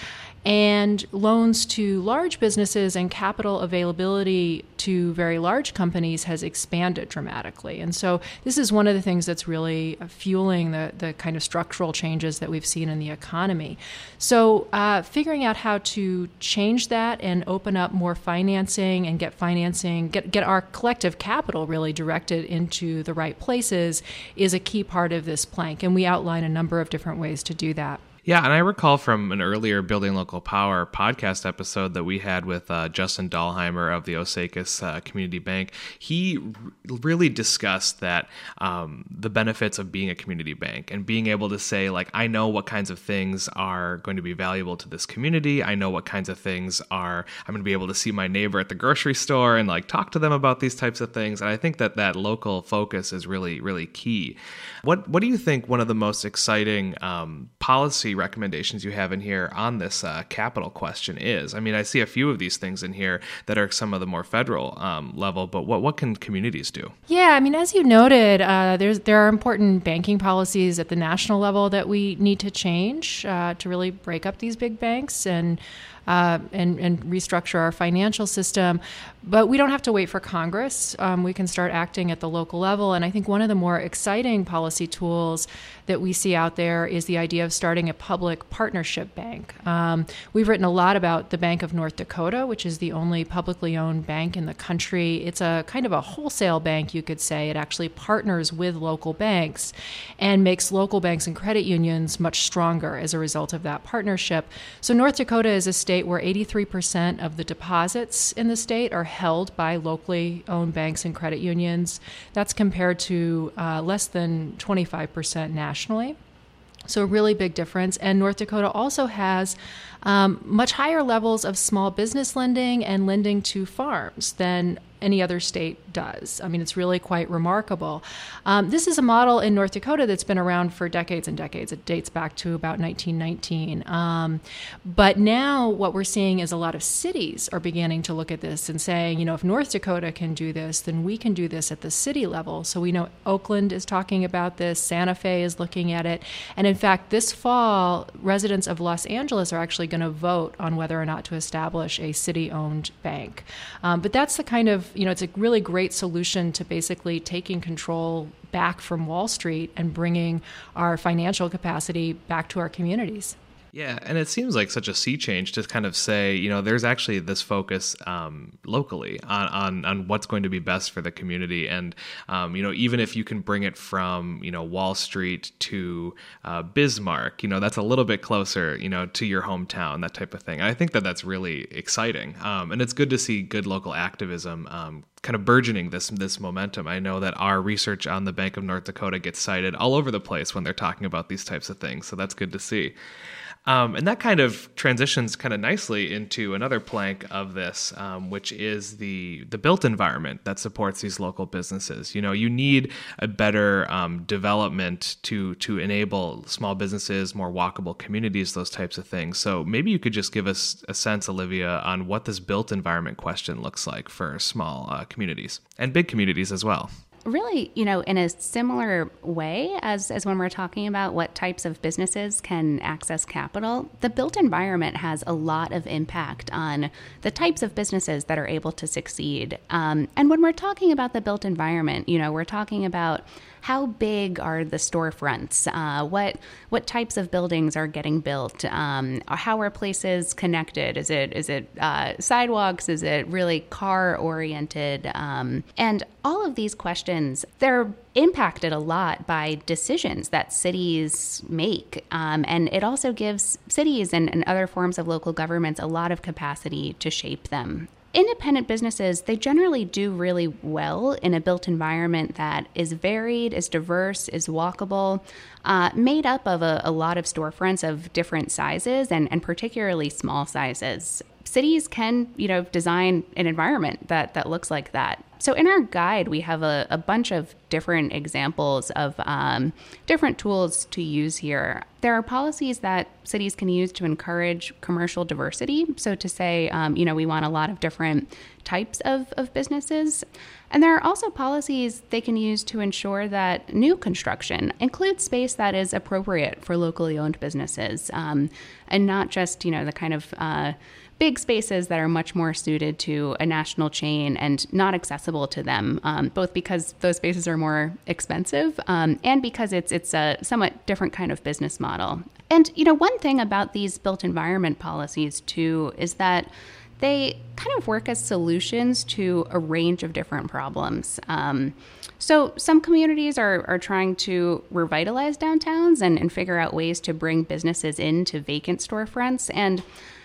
and 0.45 1.05
loans 1.13 1.67
to 1.67 2.01
large 2.01 2.41
businesses 2.41 2.97
and 2.97 3.11
capital 3.11 3.61
availability 3.61 4.65
to 4.79 5.13
very 5.13 5.39
large 5.39 5.75
companies 5.75 6.25
has 6.25 6.43
expanded 6.43 7.11
dramatically. 7.11 7.81
And 7.81 7.95
so 7.95 8.23
this 8.45 8.57
is 8.57 8.73
one 8.73 8.87
of 8.87 8.95
the 8.95 9.03
things 9.03 9.27
that's 9.27 9.47
really 9.47 9.99
fueling 10.09 10.71
the, 10.71 10.93
the 10.97 11.13
kind 11.13 11.37
of 11.37 11.43
structural 11.43 11.93
changes 11.93 12.39
that 12.39 12.49
we've 12.49 12.65
seen 12.65 12.89
in 12.89 12.99
the 12.99 13.11
economy. 13.11 13.77
So 14.17 14.67
uh, 14.73 15.03
figuring 15.03 15.45
out 15.45 15.59
how 15.59 15.79
to 15.79 16.29
change 16.41 16.89
that 16.89 17.21
and 17.21 17.45
open 17.47 17.77
up 17.77 17.93
more 17.93 18.15
financing 18.15 19.07
and 19.07 19.19
get 19.19 19.35
financing, 19.35 20.09
get, 20.09 20.31
get 20.31 20.43
our 20.43 20.63
collective 20.63 21.19
capital 21.19 21.67
really 21.67 21.93
directed 21.93 22.47
into 22.47 23.03
the 23.03 23.13
right 23.13 23.39
places 23.39 24.03
is 24.37 24.55
a 24.55 24.59
key 24.59 24.85
part 24.85 25.13
of 25.13 25.27
this 25.27 25.45
plank. 25.45 25.83
And 25.83 25.95
we 25.95 26.07
outline 26.07 26.45
a 26.45 26.49
number 26.49 26.81
of 26.81 26.89
different 26.89 27.19
ways 27.19 27.43
to 27.43 27.53
do 27.53 27.75
that. 27.75 28.01
Yeah, 28.31 28.45
and 28.45 28.53
I 28.53 28.59
recall 28.59 28.97
from 28.97 29.33
an 29.33 29.43
earlier 29.43 29.83
Building 29.83 30.15
Local 30.15 30.41
Power 30.41 30.87
podcast 30.87 31.45
episode 31.45 31.95
that 31.95 32.05
we 32.05 32.21
had 32.21 32.45
with 32.45 32.71
uh, 32.71 32.89
Justin 32.89 33.29
Dahlheimer 33.29 33.93
of 33.93 34.05
the 34.05 34.13
Osakis 34.13 34.85
uh, 34.85 35.01
Community 35.01 35.41
Bank. 35.41 35.73
He 35.99 36.39
r- 36.39 36.53
really 37.03 37.29
discussed 37.29 37.99
that 37.99 38.29
um, 38.59 39.05
the 39.11 39.31
benefits 39.31 39.81
of 39.81 39.91
being 39.91 40.11
a 40.11 40.15
community 40.15 40.55
bank 40.55 40.93
and 40.93 41.05
being 41.05 41.27
able 41.27 41.49
to 41.49 41.59
say, 41.59 41.91
like, 41.91 42.09
I 42.15 42.29
know 42.29 42.47
what 42.47 42.67
kinds 42.67 42.89
of 42.89 43.01
things 43.01 43.49
are 43.57 43.97
going 43.97 44.15
to 44.15 44.23
be 44.23 44.33
valuable 44.33 44.77
to 44.77 44.89
this 44.89 45.07
community. 45.07 45.65
I 45.65 45.75
know 45.75 45.91
what 45.91 46.05
kinds 46.05 46.29
of 46.29 46.39
things 46.39 46.81
are, 46.93 47.27
I'm 47.49 47.55
going 47.55 47.63
to 47.63 47.65
be 47.65 47.73
able 47.73 47.89
to 47.89 47.97
see 47.97 48.13
my 48.13 48.29
neighbor 48.29 48.61
at 48.61 48.69
the 48.69 48.77
grocery 48.77 49.17
store 49.17 49.57
and 49.57 49.69
like 49.69 49.89
talk 49.89 50.13
to 50.13 50.21
them 50.21 50.31
about 50.31 50.61
these 50.61 50.77
types 50.77 51.01
of 51.01 51.13
things. 51.13 51.41
And 51.41 51.51
I 51.51 51.57
think 51.57 51.79
that 51.79 51.97
that 51.97 52.15
local 52.15 52.63
focus 52.63 53.13
is 53.13 53.27
really, 53.27 53.61
really 53.61 53.87
key. 53.87 54.37
What, 54.85 55.09
what 55.09 55.19
do 55.19 55.27
you 55.27 55.37
think 55.37 55.69
one 55.69 55.81
of 55.81 55.89
the 55.89 55.97
most 55.97 56.25
exciting 56.25 56.95
um, 57.03 57.51
policy 57.59 58.11
policy 58.11 58.20
recommendations 58.21 58.85
you 58.85 58.93
have 58.93 59.11
in 59.13 59.21
here 59.21 59.51
on 59.55 59.79
this 59.79 60.05
uh, 60.05 60.23
capital 60.29 60.71
question 60.71 61.17
is. 61.19 61.55
I 61.55 61.61
mean, 61.61 61.75
I 61.75 61.83
see 61.83 62.01
a 62.01 62.07
few 62.07 62.31
of 62.31 62.39
these 62.39 62.57
things 62.57 62.83
in 62.83 62.93
here 62.93 63.21
that 63.47 63.59
are 63.59 63.71
some 63.71 63.93
of 63.93 64.01
the 64.01 64.07
more 64.07 64.23
federal 64.23 64.79
um, 64.79 65.13
level, 65.17 65.47
but 65.47 65.63
what 65.63 65.83
what 65.83 65.97
can 65.97 66.15
communities 66.15 66.71
do? 66.71 66.93
Yeah, 67.09 67.31
I 67.31 67.41
mean, 67.41 67.55
as 67.55 67.75
you 67.75 67.83
noted, 67.83 68.41
uh, 68.41 68.77
there's 68.77 69.01
there 69.01 69.19
are 69.25 69.29
important 69.29 69.83
banking 69.83 70.19
policies 70.19 70.79
at 70.79 70.89
the 70.89 70.97
national 70.97 71.41
level 71.41 71.71
that 71.71 71.89
we 71.89 72.17
need 72.21 72.39
to 72.41 72.51
change 72.51 73.25
uh, 73.25 73.55
to 73.55 73.69
really 73.69 73.91
break 73.91 74.27
up 74.27 74.39
these 74.39 74.57
big 74.57 74.79
banks 74.79 75.27
and 75.27 75.59
uh, 76.11 76.41
and, 76.53 76.81
and 76.81 77.01
restructure 77.05 77.61
our 77.61 77.71
financial 77.71 78.27
system. 78.27 78.81
But 79.23 79.49
we 79.49 79.57
don't 79.57 79.71
have 79.71 79.83
to 79.83 79.93
wait 79.93 80.09
for 80.09 80.19
Congress. 80.19 80.97
Um, 80.99 81.23
we 81.23 81.33
can 81.33 81.47
start 81.47 81.71
acting 81.71 82.11
at 82.11 82.19
the 82.19 82.29
local 82.29 82.59
level. 82.59 82.95
And 82.95 83.05
I 83.05 83.11
think 83.11 83.29
one 83.29 83.43
of 83.43 83.49
the 83.49 83.55
more 83.55 83.79
exciting 83.79 84.45
policy 84.45 84.89
tools 84.89 85.47
that 85.87 86.01
we 86.01 86.13
see 86.13 86.35
out 86.35 86.57
there 86.57 86.87
is 86.87 87.05
the 87.05 87.19
idea 87.19 87.45
of 87.45 87.53
starting 87.53 87.89
a 87.89 87.95
public 87.95 88.49
partnership 88.49 89.15
bank. 89.15 89.55
Um, 89.67 90.07
we've 90.33 90.49
written 90.49 90.65
a 90.65 90.71
lot 90.71 90.97
about 90.97 91.31
the 91.31 91.39
Bank 91.39 91.63
of 91.63 91.75
North 91.75 91.97
Dakota, 91.97 92.47
which 92.47 92.65
is 92.65 92.79
the 92.79 92.93
only 92.93 93.25
publicly 93.25 93.77
owned 93.77 94.07
bank 94.07 94.37
in 94.37 94.47
the 94.47 94.55
country. 94.55 95.17
It's 95.25 95.41
a 95.41 95.65
kind 95.67 95.85
of 95.85 95.93
a 95.93 96.01
wholesale 96.01 96.59
bank, 96.59 96.95
you 96.95 97.03
could 97.03 97.21
say. 97.21 97.51
It 97.51 97.57
actually 97.57 97.89
partners 97.89 98.53
with 98.53 98.75
local 98.75 99.13
banks 99.13 99.73
and 100.19 100.43
makes 100.43 100.73
local 100.73 101.01
banks 101.01 101.27
and 101.27 101.37
credit 101.37 101.65
unions 101.65 102.19
much 102.19 102.43
stronger 102.43 102.97
as 102.97 103.15
a 103.15 103.19
result 103.19 103.53
of 103.53 103.63
that 103.65 103.85
partnership. 103.85 104.47
So, 104.81 104.95
North 104.95 105.17
Dakota 105.17 105.51
is 105.51 105.67
a 105.67 105.73
state 105.73 106.00
state 106.01 106.07
where 106.07 106.21
83% 106.21 107.23
of 107.23 107.37
the 107.37 107.45
deposits 107.45 108.33
in 108.33 108.49
the 108.49 108.57
state 108.57 108.93
are 108.93 109.05
held 109.05 109.55
by 109.57 109.77
locally 109.77 110.43
owned 110.49 110.73
banks 110.73 111.05
and 111.05 111.15
credit 111.15 111.41
unions. 111.41 112.01
That's 112.33 112.55
compared 112.55 112.99
to 113.01 113.53
uh, 113.59 113.83
less 113.83 114.07
than 114.07 114.55
25% 114.59 115.53
nationally. 115.53 116.17
So, 116.87 117.03
a 117.03 117.07
really 117.07 117.35
big 117.35 117.53
difference. 117.53 117.99
And 117.99 118.19
North 118.19 118.37
Dakota 118.37 118.71
also 118.71 119.07
has 119.07 119.57
um, 120.03 120.41
much 120.45 120.73
higher 120.73 121.03
levels 121.03 121.45
of 121.45 121.59
small 121.59 121.91
business 121.91 122.37
lending 122.37 122.85
and 122.85 123.07
lending 123.07 123.43
to 123.43 123.67
farms 123.67 124.33
than 124.33 124.79
any 125.03 125.23
other 125.23 125.41
state 125.41 125.93
does. 125.93 126.41
I 126.43 126.49
mean, 126.49 126.61
it's 126.61 126.77
really 126.77 126.99
quite 126.99 127.31
remarkable. 127.31 128.03
Um, 128.47 128.71
this 128.71 128.87
is 128.87 128.99
a 128.99 129.03
model 129.03 129.41
in 129.41 129.55
North 129.55 129.73
Dakota 129.73 130.07
that's 130.07 130.25
been 130.25 130.39
around 130.39 130.73
for 130.75 130.89
decades 130.89 131.29
and 131.29 131.37
decades. 131.37 131.73
It 131.73 131.85
dates 131.85 132.09
back 132.09 132.37
to 132.37 132.55
about 132.55 132.79
1919. 132.79 133.85
Um, 133.87 134.41
but 134.85 135.19
now 135.19 135.69
what 135.69 135.95
we're 135.95 136.05
seeing 136.05 136.39
is 136.41 136.53
a 136.53 136.57
lot 136.57 136.75
of 136.75 136.83
cities 136.83 137.49
are 137.53 137.61
beginning 137.61 138.03
to 138.03 138.15
look 138.15 138.31
at 138.31 138.41
this 138.41 138.69
and 138.69 138.81
saying, 138.81 139.19
you 139.19 139.25
know, 139.25 139.35
if 139.35 139.45
North 139.45 139.71
Dakota 139.71 140.13
can 140.13 140.35
do 140.35 140.53
this, 140.53 140.81
then 140.81 141.05
we 141.05 141.17
can 141.17 141.35
do 141.35 141.49
this 141.49 141.73
at 141.73 141.81
the 141.81 141.91
city 141.91 142.27
level. 142.27 142.65
So 142.65 142.81
we 142.81 142.93
know 142.93 143.09
Oakland 143.27 143.73
is 143.73 143.85
talking 143.85 144.25
about 144.25 144.57
this, 144.57 144.81
Santa 144.81 145.15
Fe 145.15 145.43
is 145.43 145.59
looking 145.59 145.93
at 145.93 146.07
it. 146.07 146.23
And 146.57 146.67
in 146.67 146.75
fact, 146.75 147.11
this 147.11 147.33
fall, 147.33 148.09
residents 148.21 148.67
of 148.67 148.81
Los 148.81 149.07
Angeles 149.07 149.53
are 149.53 149.61
actually 149.61 149.87
going 149.91 150.01
to 150.01 150.11
vote 150.11 150.55
on 150.59 150.77
whether 150.77 151.01
or 151.01 151.05
not 151.05 151.25
to 151.27 151.35
establish 151.35 152.01
a 152.01 152.13
city 152.13 152.51
owned 152.51 152.91
bank. 153.03 153.45
Um, 153.83 154.01
but 154.01 154.13
that's 154.13 154.37
the 154.37 154.45
kind 154.45 154.69
of 154.69 154.91
you 154.95 155.05
know, 155.05 155.11
it's 155.11 155.23
a 155.23 155.29
really 155.37 155.61
great 155.61 155.93
solution 155.93 156.53
to 156.53 156.65
basically 156.65 157.21
taking 157.21 157.61
control 157.61 158.29
back 158.53 158.81
from 158.81 159.07
Wall 159.07 159.29
Street 159.29 159.71
and 159.77 159.93
bringing 159.93 160.43
our 160.75 160.97
financial 160.97 161.51
capacity 161.51 162.15
back 162.15 162.49
to 162.49 162.61
our 162.61 162.69
communities. 162.69 163.37
Yeah, 163.73 163.99
and 164.03 164.19
it 164.19 164.29
seems 164.29 164.57
like 164.57 164.71
such 164.71 164.89
a 164.89 164.95
sea 164.95 165.17
change 165.17 165.53
to 165.53 165.63
kind 165.63 165.87
of 165.87 165.97
say, 165.97 166.35
you 166.35 166.49
know, 166.49 166.61
there's 166.61 166.85
actually 166.85 167.21
this 167.21 167.41
focus 167.41 167.95
um, 168.07 168.59
locally 168.67 169.21
on, 169.23 169.49
on 169.49 169.85
on 169.85 170.09
what's 170.09 170.27
going 170.27 170.43
to 170.43 170.49
be 170.49 170.59
best 170.59 170.91
for 170.91 171.01
the 171.01 171.11
community, 171.11 171.69
and 171.69 171.95
um, 172.29 172.57
you 172.57 172.63
know, 172.63 172.73
even 172.73 172.99
if 172.99 173.15
you 173.15 173.23
can 173.23 173.41
bring 173.41 173.63
it 173.63 173.77
from 173.77 174.41
you 174.43 174.51
know 174.51 174.63
Wall 174.63 174.95
Street 174.95 175.53
to 175.61 176.15
uh, 176.45 176.63
Bismarck, 176.63 177.43
you 177.43 177.49
know, 177.49 177.61
that's 177.61 177.77
a 177.77 177.83
little 177.83 178.05
bit 178.05 178.23
closer, 178.23 178.77
you 178.77 178.89
know, 178.89 179.07
to 179.07 179.25
your 179.25 179.43
hometown, 179.43 180.01
that 180.01 180.15
type 180.15 180.35
of 180.35 180.43
thing. 180.43 180.61
I 180.61 180.75
think 180.75 180.93
that 180.93 181.05
that's 181.05 181.25
really 181.25 181.69
exciting, 181.71 182.35
um, 182.43 182.73
and 182.73 182.83
it's 182.83 182.93
good 182.93 183.11
to 183.11 183.19
see 183.19 183.43
good 183.43 183.67
local 183.67 183.95
activism 183.95 184.67
um, 184.71 185.05
kind 185.23 185.37
of 185.37 185.45
burgeoning 185.45 185.91
this 185.91 186.09
this 186.09 186.41
momentum. 186.41 186.89
I 186.89 186.99
know 186.99 187.21
that 187.21 187.35
our 187.37 187.61
research 187.61 188.07
on 188.07 188.25
the 188.25 188.33
Bank 188.33 188.57
of 188.57 188.65
North 188.65 188.85
Dakota 188.85 189.19
gets 189.19 189.39
cited 189.39 189.75
all 189.77 189.95
over 189.95 190.11
the 190.11 190.21
place 190.21 190.55
when 190.55 190.65
they're 190.65 190.73
talking 190.73 191.07
about 191.07 191.29
these 191.29 191.45
types 191.45 191.71
of 191.71 191.79
things, 191.79 192.07
so 192.07 192.17
that's 192.17 192.35
good 192.35 192.53
to 192.53 192.59
see. 192.59 192.95
Um, 193.67 193.95
and 193.95 194.07
that 194.07 194.21
kind 194.21 194.41
of 194.41 194.75
transitions 194.75 195.37
kind 195.37 195.53
of 195.53 195.61
nicely 195.61 196.15
into 196.15 196.55
another 196.55 196.81
plank 196.81 197.27
of 197.31 197.53
this, 197.53 197.93
um, 197.99 198.31
which 198.31 198.53
is 198.53 198.97
the 198.97 199.45
the 199.51 199.59
built 199.59 199.85
environment 199.85 200.45
that 200.45 200.59
supports 200.59 201.03
these 201.03 201.21
local 201.21 201.45
businesses. 201.45 202.15
You 202.15 202.23
know, 202.23 202.33
you 202.33 202.49
need 202.49 202.91
a 203.19 203.29
better 203.29 203.91
um, 203.91 204.25
development 204.25 205.17
to 205.25 205.55
to 205.57 205.79
enable 205.79 206.45
small 206.47 206.75
businesses, 206.75 207.35
more 207.35 207.53
walkable 207.53 207.97
communities, 207.97 208.55
those 208.55 208.71
types 208.71 208.97
of 208.97 209.07
things. 209.07 209.39
So 209.39 209.63
maybe 209.63 209.91
you 209.91 209.99
could 209.99 210.15
just 210.15 210.33
give 210.33 210.47
us 210.47 210.83
a 210.89 210.95
sense, 210.95 211.29
Olivia, 211.29 211.81
on 211.85 212.07
what 212.07 212.25
this 212.25 212.41
built 212.41 212.73
environment 212.73 213.19
question 213.19 213.61
looks 213.61 213.87
like 213.87 214.09
for 214.09 214.39
small 214.39 214.89
uh, 214.91 215.05
communities 215.05 215.61
and 215.79 215.93
big 215.93 216.09
communities 216.09 216.51
as 216.51 216.65
well 216.65 216.91
really, 217.25 217.71
you 217.75 217.85
know, 217.85 218.01
in 218.01 218.17
a 218.17 218.29
similar 218.29 219.11
way 219.23 219.77
as, 219.83 220.11
as 220.11 220.25
when 220.25 220.39
we're 220.39 220.49
talking 220.49 220.87
about 220.87 221.13
what 221.13 221.35
types 221.35 221.65
of 221.65 221.81
businesses 221.83 222.41
can 222.41 222.81
access 222.81 223.25
capital, 223.25 223.91
the 224.01 224.11
built 224.11 224.37
environment 224.37 224.97
has 224.97 225.23
a 225.27 225.33
lot 225.33 225.73
of 225.73 225.87
impact 225.87 226.51
on 226.53 226.91
the 227.23 227.31
types 227.31 227.63
of 227.63 227.75
businesses 227.75 228.25
that 228.25 228.39
are 228.39 228.47
able 228.47 228.73
to 228.73 228.87
succeed. 228.87 229.59
Um, 229.69 230.09
and 230.17 230.31
when 230.31 230.41
we're 230.43 230.53
talking 230.53 230.93
about 230.93 231.13
the 231.13 231.21
built 231.21 231.45
environment, 231.45 232.09
you 232.09 232.19
know, 232.19 232.33
we're 232.33 232.45
talking 232.45 232.85
about 232.85 233.23
how 233.63 233.87
big 233.87 234.41
are 234.41 234.65
the 234.65 234.77
storefronts? 234.77 235.67
Uh, 235.67 236.07
what 236.07 236.37
what 236.71 236.87
types 236.87 237.17
of 237.17 237.31
buildings 237.31 237.77
are 237.77 237.87
getting 237.87 238.21
built? 238.21 238.65
Um, 238.65 239.23
how 239.27 239.61
are 239.61 239.71
places 239.71 240.35
connected? 240.35 240.97
Is 240.97 241.11
it 241.11 241.33
is 241.33 241.49
it 241.49 241.69
uh, 241.79 242.15
sidewalks? 242.19 242.89
Is 242.89 243.03
it 243.03 243.27
really 243.29 243.61
car 243.71 244.17
oriented? 244.17 245.11
Um, 245.15 245.65
and 245.77 246.03
all 246.25 246.45
of 246.45 246.55
these 246.55 246.75
questions, 246.75 247.45
they're 247.59 247.93
impacted 248.15 248.73
a 248.73 248.79
lot 248.79 249.27
by 249.27 249.61
decisions 249.67 250.31
that 250.31 250.53
cities 250.53 251.43
make. 251.49 252.05
Um, 252.11 252.45
and 252.49 252.69
it 252.73 252.83
also 252.83 253.13
gives 253.13 253.59
cities 253.69 254.13
and, 254.13 254.31
and 254.31 254.45
other 254.45 254.67
forms 254.67 254.99
of 254.99 255.07
local 255.07 255.33
governments 255.33 255.81
a 255.81 255.87
lot 255.87 256.11
of 256.11 256.23
capacity 256.23 256.95
to 256.95 257.11
shape 257.11 257.49
them. 257.49 257.89
Independent 258.13 258.67
businesses 258.67 259.23
they 259.23 259.37
generally 259.37 259.85
do 259.85 260.11
really 260.11 260.49
well 260.63 261.13
in 261.13 261.33
a 261.33 261.41
built 261.41 261.69
environment 261.69 262.35
that 262.35 262.67
is 262.75 262.93
varied 262.93 263.55
is 263.55 263.69
diverse 263.69 264.29
is 264.31 264.49
walkable 264.49 265.21
uh, 265.65 265.91
made 265.95 266.27
up 266.27 266.47
of 266.47 266.63
a, 266.63 266.81
a, 266.85 266.91
lot 266.91 267.19
of 267.19 267.25
storefronts 267.25 267.87
of 267.87 268.13
different 268.13 268.51
sizes 268.51 269.13
and, 269.13 269.31
and 269.31 269.43
particularly 269.43 270.09
small 270.09 270.47
sizes. 270.47 271.23
Cities 271.45 271.87
can 271.87 272.33
you 272.37 272.49
know 272.49 272.63
design 272.63 273.25
an 273.37 273.47
environment 273.47 274.09
that 274.09 274.35
that 274.35 274.49
looks 274.49 274.71
like 274.71 274.93
that 274.93 275.25
so 275.41 275.55
in 275.55 275.67
our 275.67 275.81
guide 275.81 276.29
we 276.29 276.41
have 276.41 276.63
a, 276.63 276.87
a 276.91 276.99
bunch 276.99 277.33
of 277.33 277.55
different 277.71 278.13
examples 278.13 278.91
of 278.91 279.15
um, 279.21 279.73
different 280.07 280.39
tools 280.39 280.85
to 280.87 281.03
use 281.03 281.39
here. 281.39 281.83
There 282.03 282.15
are 282.15 282.23
policies 282.23 282.81
that 282.81 283.09
cities 283.25 283.55
can 283.55 283.69
use 283.69 283.91
to 283.93 284.05
encourage 284.05 284.75
commercial 284.81 285.25
diversity. 285.25 285.87
So 285.97 286.15
to 286.15 286.29
say 286.29 286.69
um, 286.71 286.97
you 286.97 287.05
know 287.05 287.15
we 287.15 287.27
want 287.27 287.45
a 287.45 287.49
lot 287.49 287.71
of 287.71 287.81
different 287.81 288.33
types 288.65 289.01
of, 289.01 289.33
of 289.39 289.53
businesses. 289.55 290.23
And 290.71 290.83
there 290.83 290.95
are 290.95 291.03
also 291.03 291.31
policies 291.31 292.03
they 292.11 292.21
can 292.21 292.37
use 292.37 292.63
to 292.65 292.81
ensure 292.81 293.27
that 293.27 293.75
new 293.75 293.97
construction 293.97 294.73
includes 294.79 295.25
space 295.25 295.55
that 295.55 295.75
is 295.75 295.95
appropriate 295.95 296.65
for 296.65 296.77
locally 296.77 297.19
owned 297.19 297.41
businesses 297.41 298.11
um, 298.13 298.51
and 298.89 299.07
not 299.07 299.31
just 299.31 299.65
you 299.65 299.71
know 299.71 299.85
the 299.85 299.93
kind 299.93 300.13
of 300.13 300.35
uh, 300.37 300.73
big 301.21 301.39
spaces 301.39 301.89
that 301.89 302.01
are 302.01 302.09
much 302.09 302.35
more 302.35 302.55
suited 302.55 302.99
to 302.99 303.37
a 303.39 303.45
national 303.45 303.91
chain 303.91 304.39
and 304.39 304.73
not 304.73 304.95
accessible 304.95 305.47
to 305.47 305.63
them, 305.63 306.01
um, 306.03 306.29
both 306.31 306.55
because 306.55 306.95
those 307.01 307.19
spaces 307.19 307.47
are 307.47 307.59
more 307.59 307.93
expensive 308.07 308.81
um, 308.89 309.21
and 309.23 309.43
because 309.43 309.73
it's 309.73 309.93
it's 309.93 310.15
a 310.15 310.39
somewhat 310.43 310.87
different 310.87 311.13
kind 311.13 311.31
of 311.31 311.45
business 311.45 311.79
model. 311.79 312.23
And 312.49 312.73
you 312.75 312.85
know, 312.85 312.95
one 312.95 313.17
thing 313.19 313.39
about 313.39 313.75
these 313.75 313.99
built 313.99 314.25
environment 314.25 314.79
policies 314.79 315.43
too 315.43 315.93
is 315.99 316.15
that 316.15 316.51
they 317.01 317.39
kind 317.57 317.77
of 317.79 317.87
work 317.87 318.09
as 318.09 318.23
solutions 318.23 319.05
to 319.05 319.47
a 319.51 319.59
range 319.59 320.03
of 320.03 320.13
different 320.13 320.51
problems. 320.51 321.21
Um, 321.29 321.75
so, 322.19 322.53
some 322.57 322.81
communities 322.81 323.39
are, 323.39 323.65
are 323.67 323.79
trying 323.79 324.17
to 324.17 324.63
revitalize 324.71 325.39
downtowns 325.39 326.03
and, 326.03 326.19
and 326.19 326.33
figure 326.33 326.59
out 326.59 326.75
ways 326.75 327.01
to 327.01 327.15
bring 327.15 327.43
businesses 327.45 327.99
into 327.99 328.41
vacant 328.41 328.81
storefronts. 328.81 329.51
And 329.55 329.83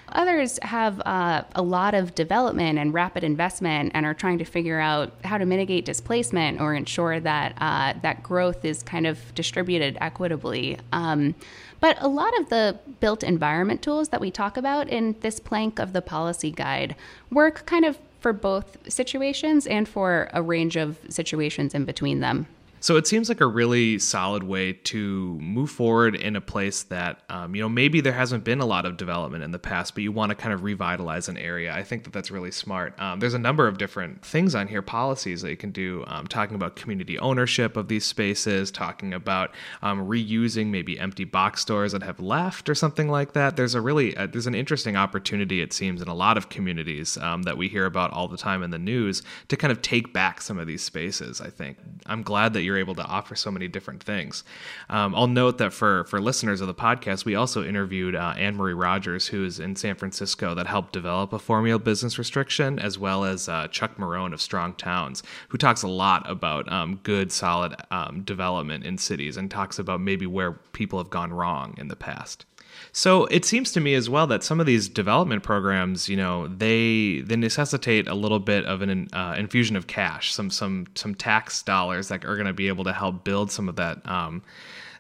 Others 0.09 0.59
have 0.61 1.01
uh, 1.05 1.43
a 1.55 1.61
lot 1.61 1.93
of 1.93 2.15
development 2.15 2.77
and 2.79 2.93
rapid 2.93 3.23
investment 3.23 3.91
and 3.95 4.05
are 4.05 4.13
trying 4.13 4.37
to 4.37 4.45
figure 4.45 4.79
out 4.79 5.11
how 5.23 5.37
to 5.37 5.45
mitigate 5.45 5.85
displacement 5.85 6.61
or 6.61 6.73
ensure 6.73 7.19
that 7.19 7.53
uh, 7.59 7.93
that 8.01 8.23
growth 8.23 8.63
is 8.63 8.83
kind 8.83 9.07
of 9.07 9.33
distributed 9.35 9.97
equitably. 10.01 10.77
Um, 10.91 11.35
but 11.79 11.97
a 12.01 12.07
lot 12.07 12.37
of 12.39 12.49
the 12.49 12.79
built 12.99 13.23
environment 13.23 13.81
tools 13.81 14.09
that 14.09 14.21
we 14.21 14.31
talk 14.31 14.57
about 14.57 14.87
in 14.89 15.15
this 15.21 15.39
plank 15.39 15.79
of 15.79 15.93
the 15.93 16.01
policy 16.01 16.51
guide 16.51 16.95
work 17.31 17.65
kind 17.65 17.85
of 17.85 17.97
for 18.19 18.33
both 18.33 18.77
situations 18.91 19.67
and 19.67 19.87
for 19.87 20.29
a 20.33 20.41
range 20.41 20.75
of 20.75 20.97
situations 21.09 21.75
in 21.75 21.85
between 21.85 22.21
them. 22.21 22.47
So 22.85 22.97
it 22.97 23.07
seems 23.07 23.29
like 23.29 23.41
a 23.41 23.47
really 23.47 23.97
solid 23.97 24.43
way 24.43 24.73
to 24.73 25.39
move 25.39 25.71
forward 25.71 26.15
in 26.15 26.35
a 26.35 26.39
place 26.39 26.83
that, 26.83 27.23
um, 27.29 27.55
you 27.55 27.61
know, 27.63 27.67
maybe 27.67 27.99
there 27.99 28.13
hasn't 28.13 28.43
been 28.43 28.59
a 28.59 28.65
lot 28.67 28.85
of 28.85 28.95
development 28.95 29.43
in 29.43 29.49
the 29.49 29.57
past, 29.57 29.95
but 29.95 30.03
you 30.03 30.11
want 30.11 30.29
to 30.29 30.35
kind 30.35 30.53
of 30.53 30.61
revitalize 30.61 31.27
an 31.27 31.35
area. 31.35 31.73
I 31.73 31.81
think 31.81 32.03
that 32.03 32.13
that's 32.13 32.29
really 32.29 32.51
smart. 32.51 32.93
Um, 33.01 33.19
there's 33.19 33.33
a 33.33 33.39
number 33.39 33.67
of 33.67 33.79
different 33.79 34.23
things 34.23 34.53
on 34.53 34.67
here, 34.67 34.83
policies 34.83 35.41
that 35.41 35.49
you 35.49 35.57
can 35.57 35.71
do, 35.71 36.03
um, 36.05 36.27
talking 36.27 36.53
about 36.53 36.75
community 36.75 37.17
ownership 37.17 37.75
of 37.75 37.87
these 37.87 38.05
spaces, 38.05 38.69
talking 38.69 39.15
about 39.15 39.55
um, 39.81 40.07
reusing 40.07 40.67
maybe 40.67 40.99
empty 40.99 41.23
box 41.23 41.61
stores 41.61 41.91
that 41.91 42.03
have 42.03 42.19
left 42.19 42.69
or 42.69 42.75
something 42.75 43.09
like 43.09 43.33
that. 43.33 43.55
There's 43.55 43.73
a 43.73 43.81
really, 43.81 44.15
uh, 44.15 44.27
there's 44.27 44.45
an 44.45 44.53
interesting 44.53 44.95
opportunity, 44.95 45.59
it 45.59 45.73
seems, 45.73 46.03
in 46.03 46.07
a 46.07 46.13
lot 46.13 46.37
of 46.37 46.49
communities 46.49 47.17
um, 47.17 47.41
that 47.43 47.57
we 47.57 47.67
hear 47.67 47.87
about 47.87 48.11
all 48.11 48.27
the 48.27 48.37
time 48.37 48.61
in 48.61 48.69
the 48.69 48.77
news 48.77 49.23
to 49.47 49.57
kind 49.57 49.71
of 49.71 49.81
take 49.81 50.13
back 50.13 50.39
some 50.39 50.59
of 50.59 50.67
these 50.67 50.83
spaces, 50.83 51.41
I 51.41 51.49
think. 51.49 51.79
I'm 52.05 52.21
glad 52.21 52.53
that 52.53 52.61
you're 52.61 52.74
you're 52.75 52.83
able 52.83 52.95
to 52.95 53.05
offer 53.05 53.35
so 53.35 53.49
many 53.49 53.67
different 53.67 54.03
things. 54.03 54.43
Um, 54.89 55.15
I'll 55.15 55.27
note 55.27 55.57
that 55.59 55.73
for 55.73 56.03
for 56.05 56.19
listeners 56.19 56.61
of 56.61 56.67
the 56.67 56.73
podcast, 56.73 57.25
we 57.25 57.35
also 57.35 57.63
interviewed 57.63 58.15
uh, 58.15 58.33
AnMarie 58.35 58.79
Rodgers, 58.79 59.27
who 59.27 59.45
is 59.45 59.59
in 59.59 59.75
San 59.75 59.95
Francisco, 59.95 60.53
that 60.55 60.67
helped 60.67 60.93
develop 60.93 61.33
a 61.33 61.39
formula 61.39 61.79
business 61.79 62.17
restriction, 62.17 62.77
as 62.79 62.99
well 62.99 63.23
as 63.23 63.47
uh, 63.47 63.67
Chuck 63.69 63.97
Marohn 63.97 64.33
of 64.33 64.41
Strong 64.41 64.75
Towns, 64.75 65.23
who 65.49 65.57
talks 65.57 65.83
a 65.83 65.87
lot 65.87 66.29
about 66.29 66.71
um, 66.71 66.99
good, 67.03 67.31
solid 67.31 67.75
um, 67.91 68.21
development 68.23 68.83
in 68.83 68.97
cities 68.97 69.37
and 69.37 69.49
talks 69.49 69.79
about 69.79 70.01
maybe 70.01 70.27
where 70.27 70.53
people 70.73 70.99
have 70.99 71.09
gone 71.09 71.33
wrong 71.33 71.73
in 71.77 71.87
the 71.87 71.95
past. 71.95 72.45
So 72.91 73.25
it 73.25 73.45
seems 73.45 73.71
to 73.73 73.79
me 73.79 73.93
as 73.93 74.09
well 74.09 74.27
that 74.27 74.43
some 74.43 74.59
of 74.59 74.65
these 74.65 74.87
development 74.87 75.43
programs, 75.43 76.07
you 76.07 76.17
know, 76.17 76.47
they 76.47 77.21
they 77.25 77.35
necessitate 77.35 78.07
a 78.07 78.15
little 78.15 78.39
bit 78.39 78.65
of 78.65 78.81
an 78.81 79.09
uh, 79.13 79.35
infusion 79.37 79.75
of 79.75 79.87
cash, 79.87 80.33
some 80.33 80.49
some 80.49 80.87
some 80.95 81.15
tax 81.15 81.61
dollars 81.61 82.07
that 82.07 82.25
are 82.25 82.35
going 82.35 82.47
to 82.47 82.53
be 82.53 82.67
able 82.67 82.83
to 82.85 82.93
help 82.93 83.23
build 83.23 83.51
some 83.51 83.69
of 83.69 83.75
that. 83.75 84.07
Um, 84.07 84.41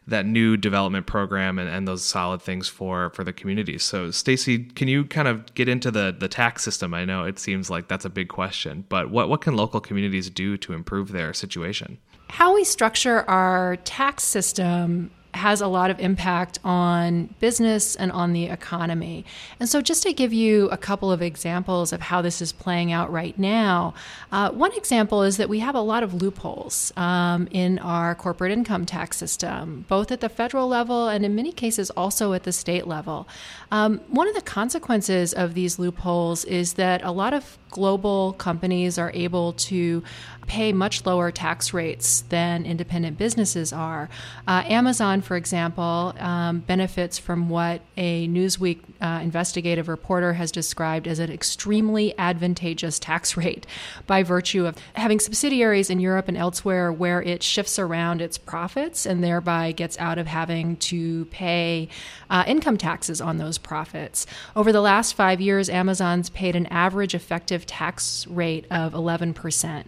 that 0.07 0.25
new 0.25 0.55
development 0.55 1.07
program 1.07 1.57
and, 1.57 1.69
and 1.69 1.87
those 1.87 2.03
solid 2.03 2.41
things 2.41 2.67
for 2.67 3.09
for 3.11 3.23
the 3.23 3.33
community. 3.33 3.77
So 3.77 4.11
Stacy, 4.11 4.59
can 4.59 4.87
you 4.87 5.05
kind 5.05 5.27
of 5.27 5.53
get 5.55 5.67
into 5.67 5.91
the 5.91 6.15
the 6.17 6.27
tax 6.27 6.63
system? 6.63 6.93
I 6.93 7.05
know 7.05 7.23
it 7.23 7.39
seems 7.39 7.69
like 7.69 7.87
that's 7.87 8.05
a 8.05 8.09
big 8.09 8.29
question, 8.29 8.85
but 8.89 9.09
what 9.09 9.29
what 9.29 9.41
can 9.41 9.55
local 9.55 9.79
communities 9.79 10.29
do 10.29 10.57
to 10.57 10.73
improve 10.73 11.11
their 11.11 11.33
situation? 11.33 11.97
How 12.29 12.53
we 12.53 12.63
structure 12.63 13.27
our 13.29 13.77
tax 13.77 14.23
system 14.23 15.11
has 15.35 15.61
a 15.61 15.67
lot 15.67 15.91
of 15.91 15.99
impact 15.99 16.59
on 16.63 17.33
business 17.39 17.95
and 17.95 18.11
on 18.11 18.33
the 18.33 18.45
economy. 18.45 19.25
And 19.59 19.67
so, 19.67 19.81
just 19.81 20.03
to 20.03 20.13
give 20.13 20.33
you 20.33 20.69
a 20.69 20.77
couple 20.77 21.11
of 21.11 21.21
examples 21.21 21.93
of 21.93 22.01
how 22.01 22.21
this 22.21 22.41
is 22.41 22.51
playing 22.51 22.91
out 22.91 23.11
right 23.11 23.37
now, 23.37 23.93
uh, 24.31 24.51
one 24.51 24.73
example 24.73 25.23
is 25.23 25.37
that 25.37 25.49
we 25.49 25.59
have 25.59 25.75
a 25.75 25.81
lot 25.81 26.03
of 26.03 26.13
loopholes 26.13 26.93
um, 26.97 27.47
in 27.51 27.79
our 27.79 28.15
corporate 28.15 28.51
income 28.51 28.85
tax 28.85 29.17
system, 29.17 29.85
both 29.87 30.11
at 30.11 30.21
the 30.21 30.29
federal 30.29 30.67
level 30.67 31.07
and 31.07 31.25
in 31.25 31.35
many 31.35 31.51
cases 31.51 31.89
also 31.91 32.33
at 32.33 32.43
the 32.43 32.51
state 32.51 32.87
level. 32.87 33.27
Um, 33.71 33.99
one 34.07 34.27
of 34.27 34.35
the 34.35 34.41
consequences 34.41 35.33
of 35.33 35.53
these 35.53 35.77
loopholes 35.79 36.45
is 36.45 36.73
that 36.73 37.03
a 37.03 37.11
lot 37.11 37.33
of 37.33 37.57
global 37.75 38.31
companies 38.33 38.97
are 38.97 39.11
able 39.13 39.51
to 39.51 40.01
pay 40.47 40.71
much 40.71 41.05
lower 41.05 41.31
tax 41.31 41.73
rates 41.73 42.21
than 42.29 42.65
independent 42.65 43.17
businesses 43.17 43.73
are. 43.73 44.09
Uh, 44.47 44.63
Amazon, 44.65 45.21
for 45.25 45.35
example, 45.35 46.13
um, 46.19 46.59
benefits 46.59 47.17
from 47.17 47.49
what 47.49 47.81
a 47.97 48.27
Newsweek 48.27 48.79
uh, 49.01 49.19
investigative 49.21 49.87
reporter 49.87 50.33
has 50.33 50.51
described 50.51 51.07
as 51.07 51.19
an 51.19 51.31
extremely 51.31 52.17
advantageous 52.17 52.99
tax 52.99 53.35
rate 53.37 53.65
by 54.07 54.23
virtue 54.23 54.65
of 54.65 54.77
having 54.93 55.19
subsidiaries 55.19 55.89
in 55.89 55.99
Europe 55.99 56.27
and 56.27 56.37
elsewhere 56.37 56.91
where 56.91 57.21
it 57.21 57.43
shifts 57.43 57.79
around 57.79 58.21
its 58.21 58.37
profits 58.37 59.05
and 59.05 59.23
thereby 59.23 59.71
gets 59.71 59.97
out 59.97 60.17
of 60.17 60.27
having 60.27 60.77
to 60.77 61.25
pay 61.25 61.89
uh, 62.29 62.43
income 62.47 62.77
taxes 62.77 63.19
on 63.19 63.37
those 63.37 63.57
profits. 63.57 64.25
Over 64.55 64.71
the 64.71 64.81
last 64.81 65.13
five 65.13 65.41
years, 65.41 65.69
Amazon's 65.69 66.29
paid 66.29 66.55
an 66.55 66.67
average 66.67 67.15
effective 67.15 67.65
tax 67.65 68.27
rate 68.27 68.65
of 68.69 68.93
11% 68.93 69.85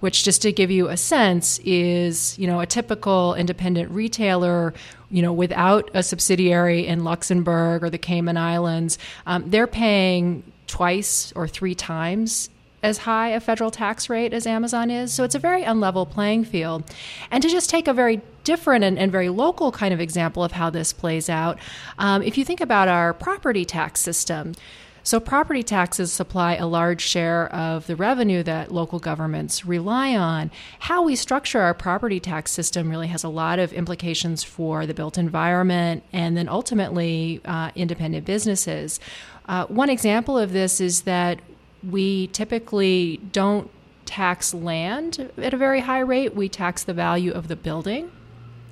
which 0.00 0.24
just 0.24 0.42
to 0.42 0.52
give 0.52 0.70
you 0.70 0.88
a 0.88 0.96
sense 0.96 1.58
is 1.64 2.38
you 2.38 2.46
know 2.46 2.60
a 2.60 2.66
typical 2.66 3.34
independent 3.34 3.90
retailer 3.90 4.74
you 5.10 5.22
know 5.22 5.32
without 5.32 5.90
a 5.94 6.02
subsidiary 6.02 6.86
in 6.86 7.04
luxembourg 7.04 7.82
or 7.82 7.90
the 7.90 7.98
cayman 7.98 8.36
islands 8.36 8.98
um, 9.26 9.48
they're 9.50 9.66
paying 9.66 10.42
twice 10.66 11.32
or 11.36 11.46
three 11.46 11.74
times 11.74 12.50
as 12.82 12.98
high 12.98 13.30
a 13.30 13.40
federal 13.40 13.70
tax 13.70 14.08
rate 14.08 14.32
as 14.32 14.46
Amazon 14.46 14.90
is. 14.90 15.12
So 15.12 15.24
it's 15.24 15.34
a 15.34 15.40
very 15.40 15.62
unlevel 15.62 16.08
playing 16.08 16.44
field. 16.44 16.84
And 17.30 17.42
to 17.42 17.48
just 17.48 17.68
take 17.68 17.88
a 17.88 17.92
very 17.92 18.20
different 18.44 18.84
and, 18.84 18.96
and 18.96 19.10
very 19.10 19.28
local 19.28 19.72
kind 19.72 19.92
of 19.92 20.00
example 20.00 20.44
of 20.44 20.52
how 20.52 20.70
this 20.70 20.92
plays 20.92 21.28
out, 21.28 21.58
um, 21.98 22.22
if 22.22 22.38
you 22.38 22.44
think 22.44 22.60
about 22.60 22.86
our 22.86 23.12
property 23.12 23.64
tax 23.64 24.00
system, 24.00 24.54
so, 25.06 25.20
property 25.20 25.62
taxes 25.62 26.12
supply 26.12 26.56
a 26.56 26.66
large 26.66 27.00
share 27.00 27.46
of 27.54 27.86
the 27.86 27.94
revenue 27.94 28.42
that 28.42 28.72
local 28.72 28.98
governments 28.98 29.64
rely 29.64 30.16
on. 30.16 30.50
How 30.80 31.04
we 31.04 31.14
structure 31.14 31.60
our 31.60 31.74
property 31.74 32.18
tax 32.18 32.50
system 32.50 32.90
really 32.90 33.06
has 33.06 33.22
a 33.22 33.28
lot 33.28 33.60
of 33.60 33.72
implications 33.72 34.42
for 34.42 34.84
the 34.84 34.94
built 34.94 35.16
environment 35.16 36.02
and 36.12 36.36
then 36.36 36.48
ultimately 36.48 37.40
uh, 37.44 37.70
independent 37.76 38.26
businesses. 38.26 38.98
Uh, 39.46 39.66
one 39.66 39.90
example 39.90 40.36
of 40.36 40.50
this 40.50 40.80
is 40.80 41.02
that 41.02 41.38
we 41.88 42.26
typically 42.26 43.18
don't 43.30 43.70
tax 44.06 44.52
land 44.52 45.30
at 45.38 45.54
a 45.54 45.56
very 45.56 45.78
high 45.82 46.00
rate, 46.00 46.34
we 46.34 46.48
tax 46.48 46.82
the 46.82 46.94
value 46.94 47.30
of 47.30 47.46
the 47.46 47.54
building. 47.54 48.10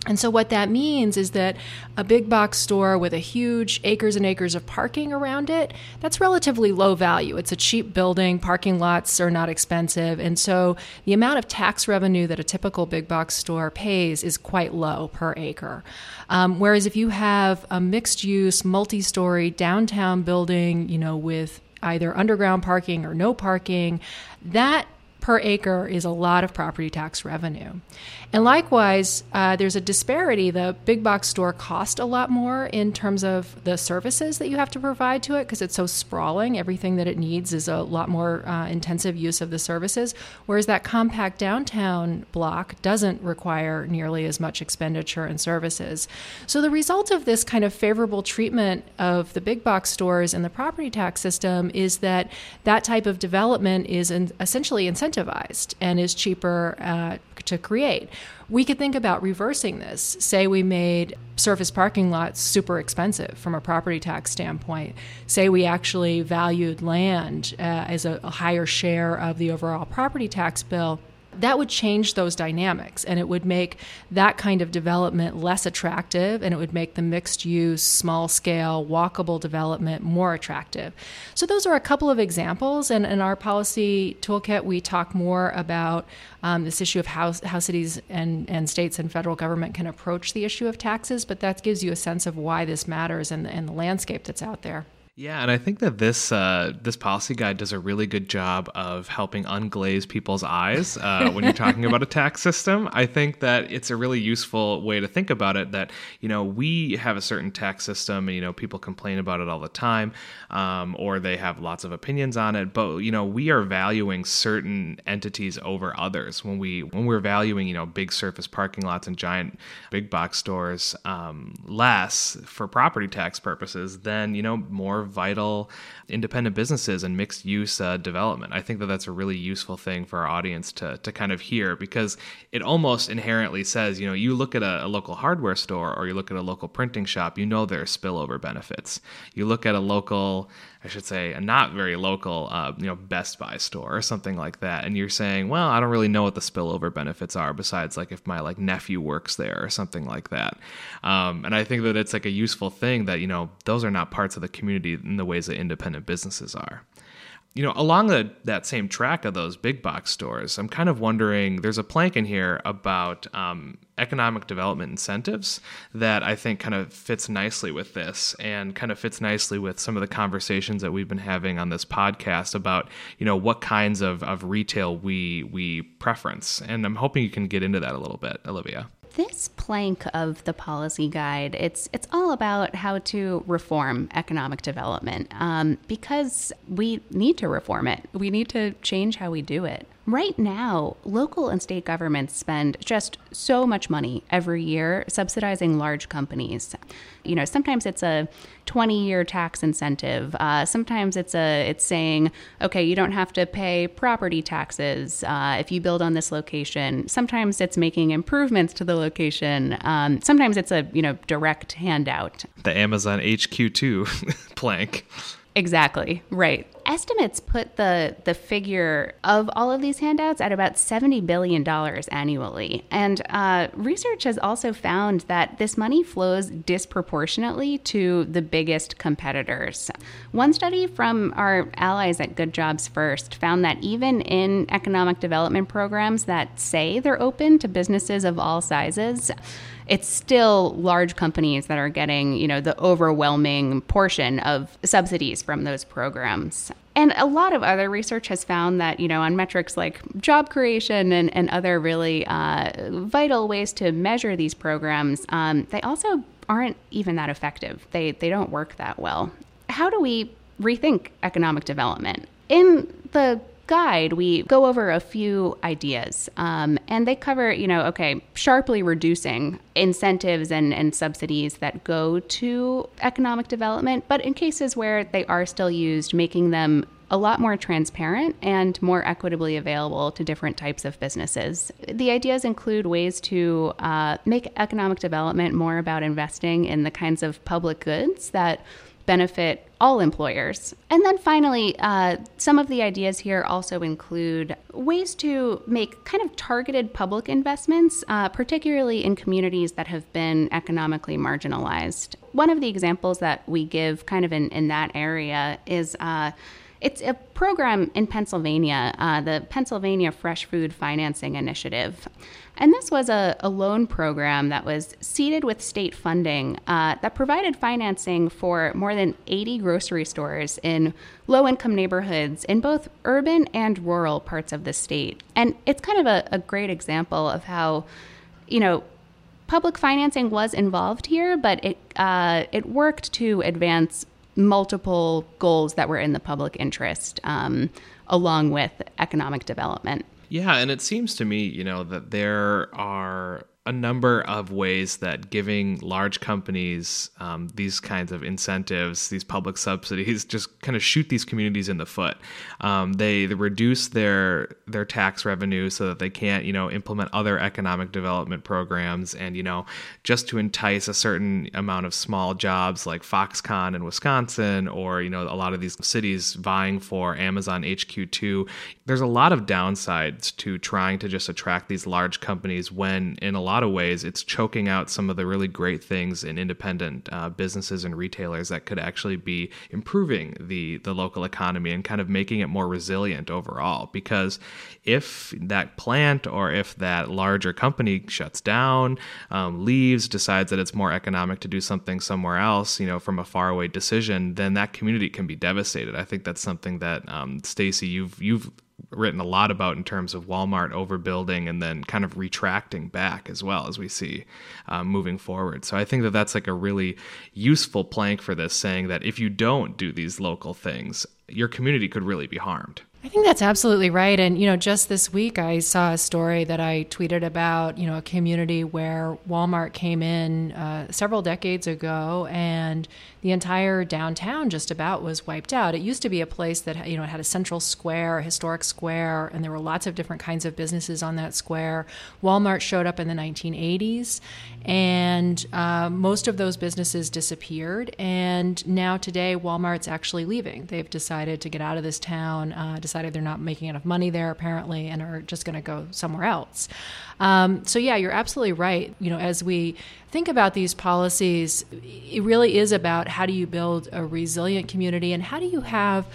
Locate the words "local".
134.89-135.15, 136.43-136.69, 139.81-140.51, 141.97-142.49, 191.05-191.49, 380.93-381.23, 410.21-410.55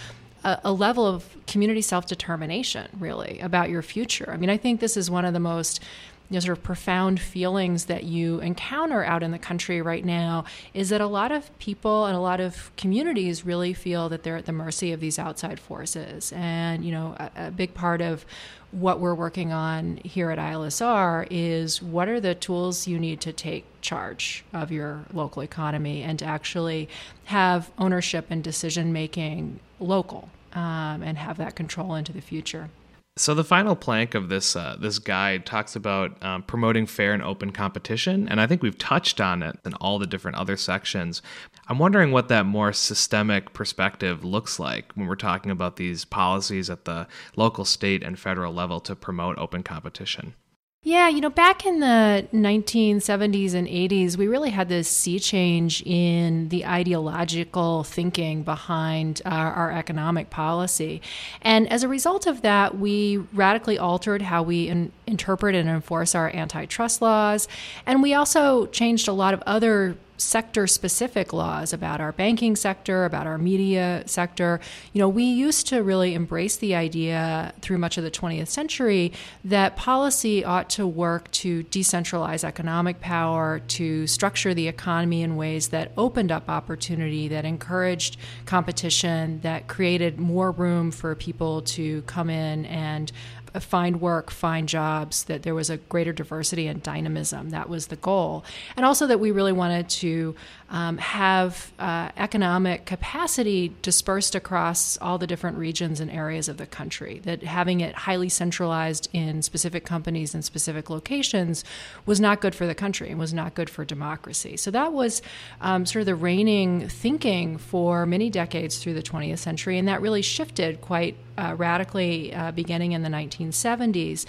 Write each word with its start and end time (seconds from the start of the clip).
a, 0.46 0.60
a 0.63 0.72
level 0.72 1.06
of 1.06 1.26
community 1.48 1.82
self 1.82 2.08
determination, 2.08 2.88
really, 2.98 3.39
about 3.42 3.70
your 3.70 3.82
future. 3.82 4.30
I 4.32 4.38
mean, 4.38 4.50
I 4.50 4.56
think 4.56 4.80
this 4.80 4.96
is 4.96 5.12
one 5.12 5.26
of 5.26 5.34
the 5.34 5.39
most 5.42 5.82
you 6.30 6.36
know, 6.36 6.39
sort 6.39 6.58
of 6.58 6.63
profound 6.63 7.20
feelings 7.20 7.86
that 7.86 8.04
you 8.04 8.39
encounter 8.39 9.04
out 9.04 9.24
in 9.24 9.32
the 9.32 9.39
country 9.39 9.82
right 9.82 10.06
now 10.06 10.46
is 10.74 10.89
that 10.89 11.02
a 11.02 11.08
lot 11.08 11.32
of 11.32 11.58
people 11.58 12.06
and 12.06 12.15
a 12.15 12.20
lot 12.20 12.39
of 12.39 12.72
communities 12.78 13.46
really 13.46 13.74
feel 13.74 14.10
that 14.10 14.24
they're 14.24 14.38
at 14.38 14.46
the 14.46 14.52
mercy 14.52 14.92
of 14.92 15.00
these 15.00 15.18
outside 15.18 15.60
forces. 15.60 16.32
And, 16.36 16.86
you 16.86 16.92
know, 16.92 17.15
a, 17.20 17.48
a 17.48 17.52
big 17.52 17.74
part 17.74 18.02
of 18.02 18.26
what 18.72 19.00
we're 19.00 19.15
working 19.15 19.52
on 19.52 19.98
here 20.04 20.30
at 20.30 20.38
ILSR 20.38 21.26
is 21.32 21.82
what 21.82 22.08
are 22.08 22.20
the 22.20 22.36
tools 22.36 22.88
you 22.88 23.00
need 23.00 23.20
to 23.22 23.34
take 23.34 23.65
charge 23.82 24.46
of 24.54 24.72
your 24.72 25.06
local 25.12 25.42
economy 25.42 26.04
and 26.04 26.20
to 26.20 26.26
actually 26.26 26.88
have 27.26 27.72
ownership 27.80 28.28
and 28.30 28.44
decision 28.44 28.94
making 28.94 29.60
local 29.80 30.30
um, 30.54 31.02
and 31.02 31.18
have 31.18 31.38
that 31.38 31.56
control 31.56 31.96
into 31.96 32.13
the 32.13 32.22
future. 32.22 32.70
So 33.17 33.34
the 33.34 33.43
final 33.43 33.76
plank 33.76 34.15
of 34.15 34.30
this 34.30 34.56
uh, 34.56 34.78
this 34.80 34.98
guide 34.98 35.45
talks 35.45 35.76
about 35.76 36.24
um, 36.24 36.41
promoting 36.43 36.86
fair 36.86 37.13
and 37.13 37.22
open 37.22 37.52
competition, 37.52 38.30
and 38.30 38.39
I 38.39 38.48
think 38.48 38.63
we've 38.63 38.78
touched 38.78 39.19
on 39.19 39.43
it 39.43 39.60
in 39.65 39.74
all 39.74 40.00
the 40.00 40.08
different 40.08 40.38
other 40.38 40.56
sections. 40.56 41.22
I'm 41.67 41.80
wondering 41.80 42.12
what 42.13 42.30
that 42.30 42.45
more 42.45 42.72
systemic 42.72 43.52
perspective 43.52 44.24
looks 44.24 44.58
like 44.58 44.93
when 44.93 45.08
we're 45.08 45.15
talking 45.15 45.52
about 45.52 45.76
these 45.76 46.06
policies 46.06 46.69
at 46.69 46.86
the 46.86 47.08
local, 47.36 47.65
state, 47.65 48.04
and 48.04 48.17
federal 48.17 48.54
level 48.54 48.80
to 48.82 48.95
promote 48.95 49.38
open 49.38 49.63
competition. 49.63 50.34
Yeah, 50.82 51.10
you 51.10 51.20
know, 51.20 51.30
back 51.30 51.65
in 51.65 51.82
the 51.82 52.26
1970s 52.34 53.54
and 53.54 53.68
80s, 53.68 54.15
we 54.15 54.30
really 54.30 54.50
had 54.50 54.70
this 54.70 54.88
sea 54.88 55.20
change 55.20 55.84
in 55.86 56.48
the 56.48 56.65
ideological 56.65 57.84
thinking 57.84 58.44
behind 58.44 59.22
our, 59.26 59.52
our, 59.52 59.72
economic 59.74 60.30
policy. 60.30 61.02
And 61.42 61.70
as 61.70 61.84
a 61.84 61.89
result 61.89 62.28
of 62.28 62.44
that, 62.44 62.78
we 62.80 63.18
radically 63.34 63.78
altered 63.78 64.22
how 64.22 64.42
we 64.42 64.70
in, 64.70 64.94
interpret 65.06 65.54
and 65.54 65.68
enforce 65.68 66.15
our 66.15 66.34
antitrust 66.34 67.02
laws. 67.02 67.50
And 67.86 68.02
we 68.02 68.13
also 68.13 68.68
changed 68.68 69.10
a 69.10 69.13
lot 69.13 69.34
of 69.34 69.44
other 69.46 69.98
sector 70.19 70.67
specific 70.67 71.34
laws 71.34 71.73
about 71.73 72.01
our 72.01 72.12
banking 72.12 72.55
sector, 72.55 73.05
about 73.05 73.25
our 73.25 73.38
media 73.38 74.03
sector. 74.05 74.60
You 74.93 74.99
know, 74.99 75.10
we 75.10 75.23
used 75.23 75.67
to 75.67 75.82
really 75.82 76.13
embrace 76.13 76.58
the 76.58 76.75
idea 76.75 77.53
through 77.62 77.77
much 77.77 77.97
of 77.97 78.03
the 78.03 78.12
20th 78.12 78.47
century 78.47 79.13
that 79.43 79.75
policy 79.75 80.43
ought 80.43 80.69
to 80.71 80.86
work 80.86 81.32
to 81.32 81.63
decentralize 81.65 82.43
economic 82.43 82.99
power, 82.99 83.60
to 83.60 84.05
structure 84.08 84.53
the 84.53 84.67
economy 84.67 85.21
in 85.21 85.36
ways 85.36 85.69
that 85.69 85.91
opened 85.97 86.32
up 86.32 86.49
opportunity, 86.49 87.27
that 87.29 87.45
encouraged 87.45 88.17
competition, 88.45 89.39
that 89.41 89.67
created 89.67 90.19
more 90.19 90.51
room 90.51 90.91
for 90.91 91.15
people 91.15 91.62
to 91.62 92.01
come 92.03 92.29
in 92.29 92.65
and 92.65 93.12
Uh, 93.54 93.60
find 93.60 94.02
work, 94.02 94.30
find 94.32 94.70
jobs, 94.70 95.24
that 95.26 95.44
there 95.44 95.56
was 95.56 95.70
a 95.70 95.78
greater 95.78 96.14
diversity 96.14 96.68
and 96.68 96.84
dynamism. 96.84 97.50
That 97.50 97.70
was 97.70 97.88
the 97.88 97.96
goal. 97.96 98.44
And 98.76 98.86
also 98.86 99.08
that 99.08 99.20
we 99.20 99.32
really 99.32 99.54
wanted 99.54 99.90
to 99.90 100.36
um, 100.69 100.97
have 100.99 101.71
uh, 101.79 102.10
economic 102.15 102.86
capacity 102.86 103.73
dispersed 103.82 104.36
across 104.36 104.97
all 104.99 105.17
the 105.17 105.25
different 105.25 105.58
regions 105.58 105.99
and 105.99 106.12
areas 106.12 106.47
of 106.47 106.58
the 106.58 106.67
country. 106.67 107.19
That 107.23 107.43
having 107.43 107.82
it 107.82 107.95
highly 107.95 108.29
centralized 108.29 109.10
in 109.12 109.41
specific 109.41 109.84
companies 109.84 110.36
and 110.36 110.45
specific 110.45 110.89
locations 110.89 111.63
was 112.05 112.19
not 112.19 112.39
good 112.39 112.53
for 112.53 112.67
the 112.67 112.75
country 112.75 113.10
and 113.10 113.19
was 113.19 113.34
not 113.34 113.55
good 113.55 113.69
for 113.69 113.84
democracy. 113.84 114.58
So 114.58 114.69
that 114.71 114.93
was 114.93 115.21
um, 115.62 115.86
sort 115.86 116.01
of 116.01 116.05
the 116.05 116.15
reigning 116.15 116.88
thinking 116.88 117.58
for 117.58 118.05
many 118.05 118.29
decades 118.29 118.77
through 118.77 118.93
the 118.93 119.03
20th 119.03 119.39
century, 119.39 119.79
and 119.79 119.88
that 119.88 120.01
really 120.01 120.21
shifted 120.21 120.82
quite 120.82 121.15
uh, 121.38 121.55
radically 121.58 122.34
uh, 122.34 122.51
beginning 122.51 122.91
in 122.91 123.01
the 123.01 123.10
1970s. 123.10 124.25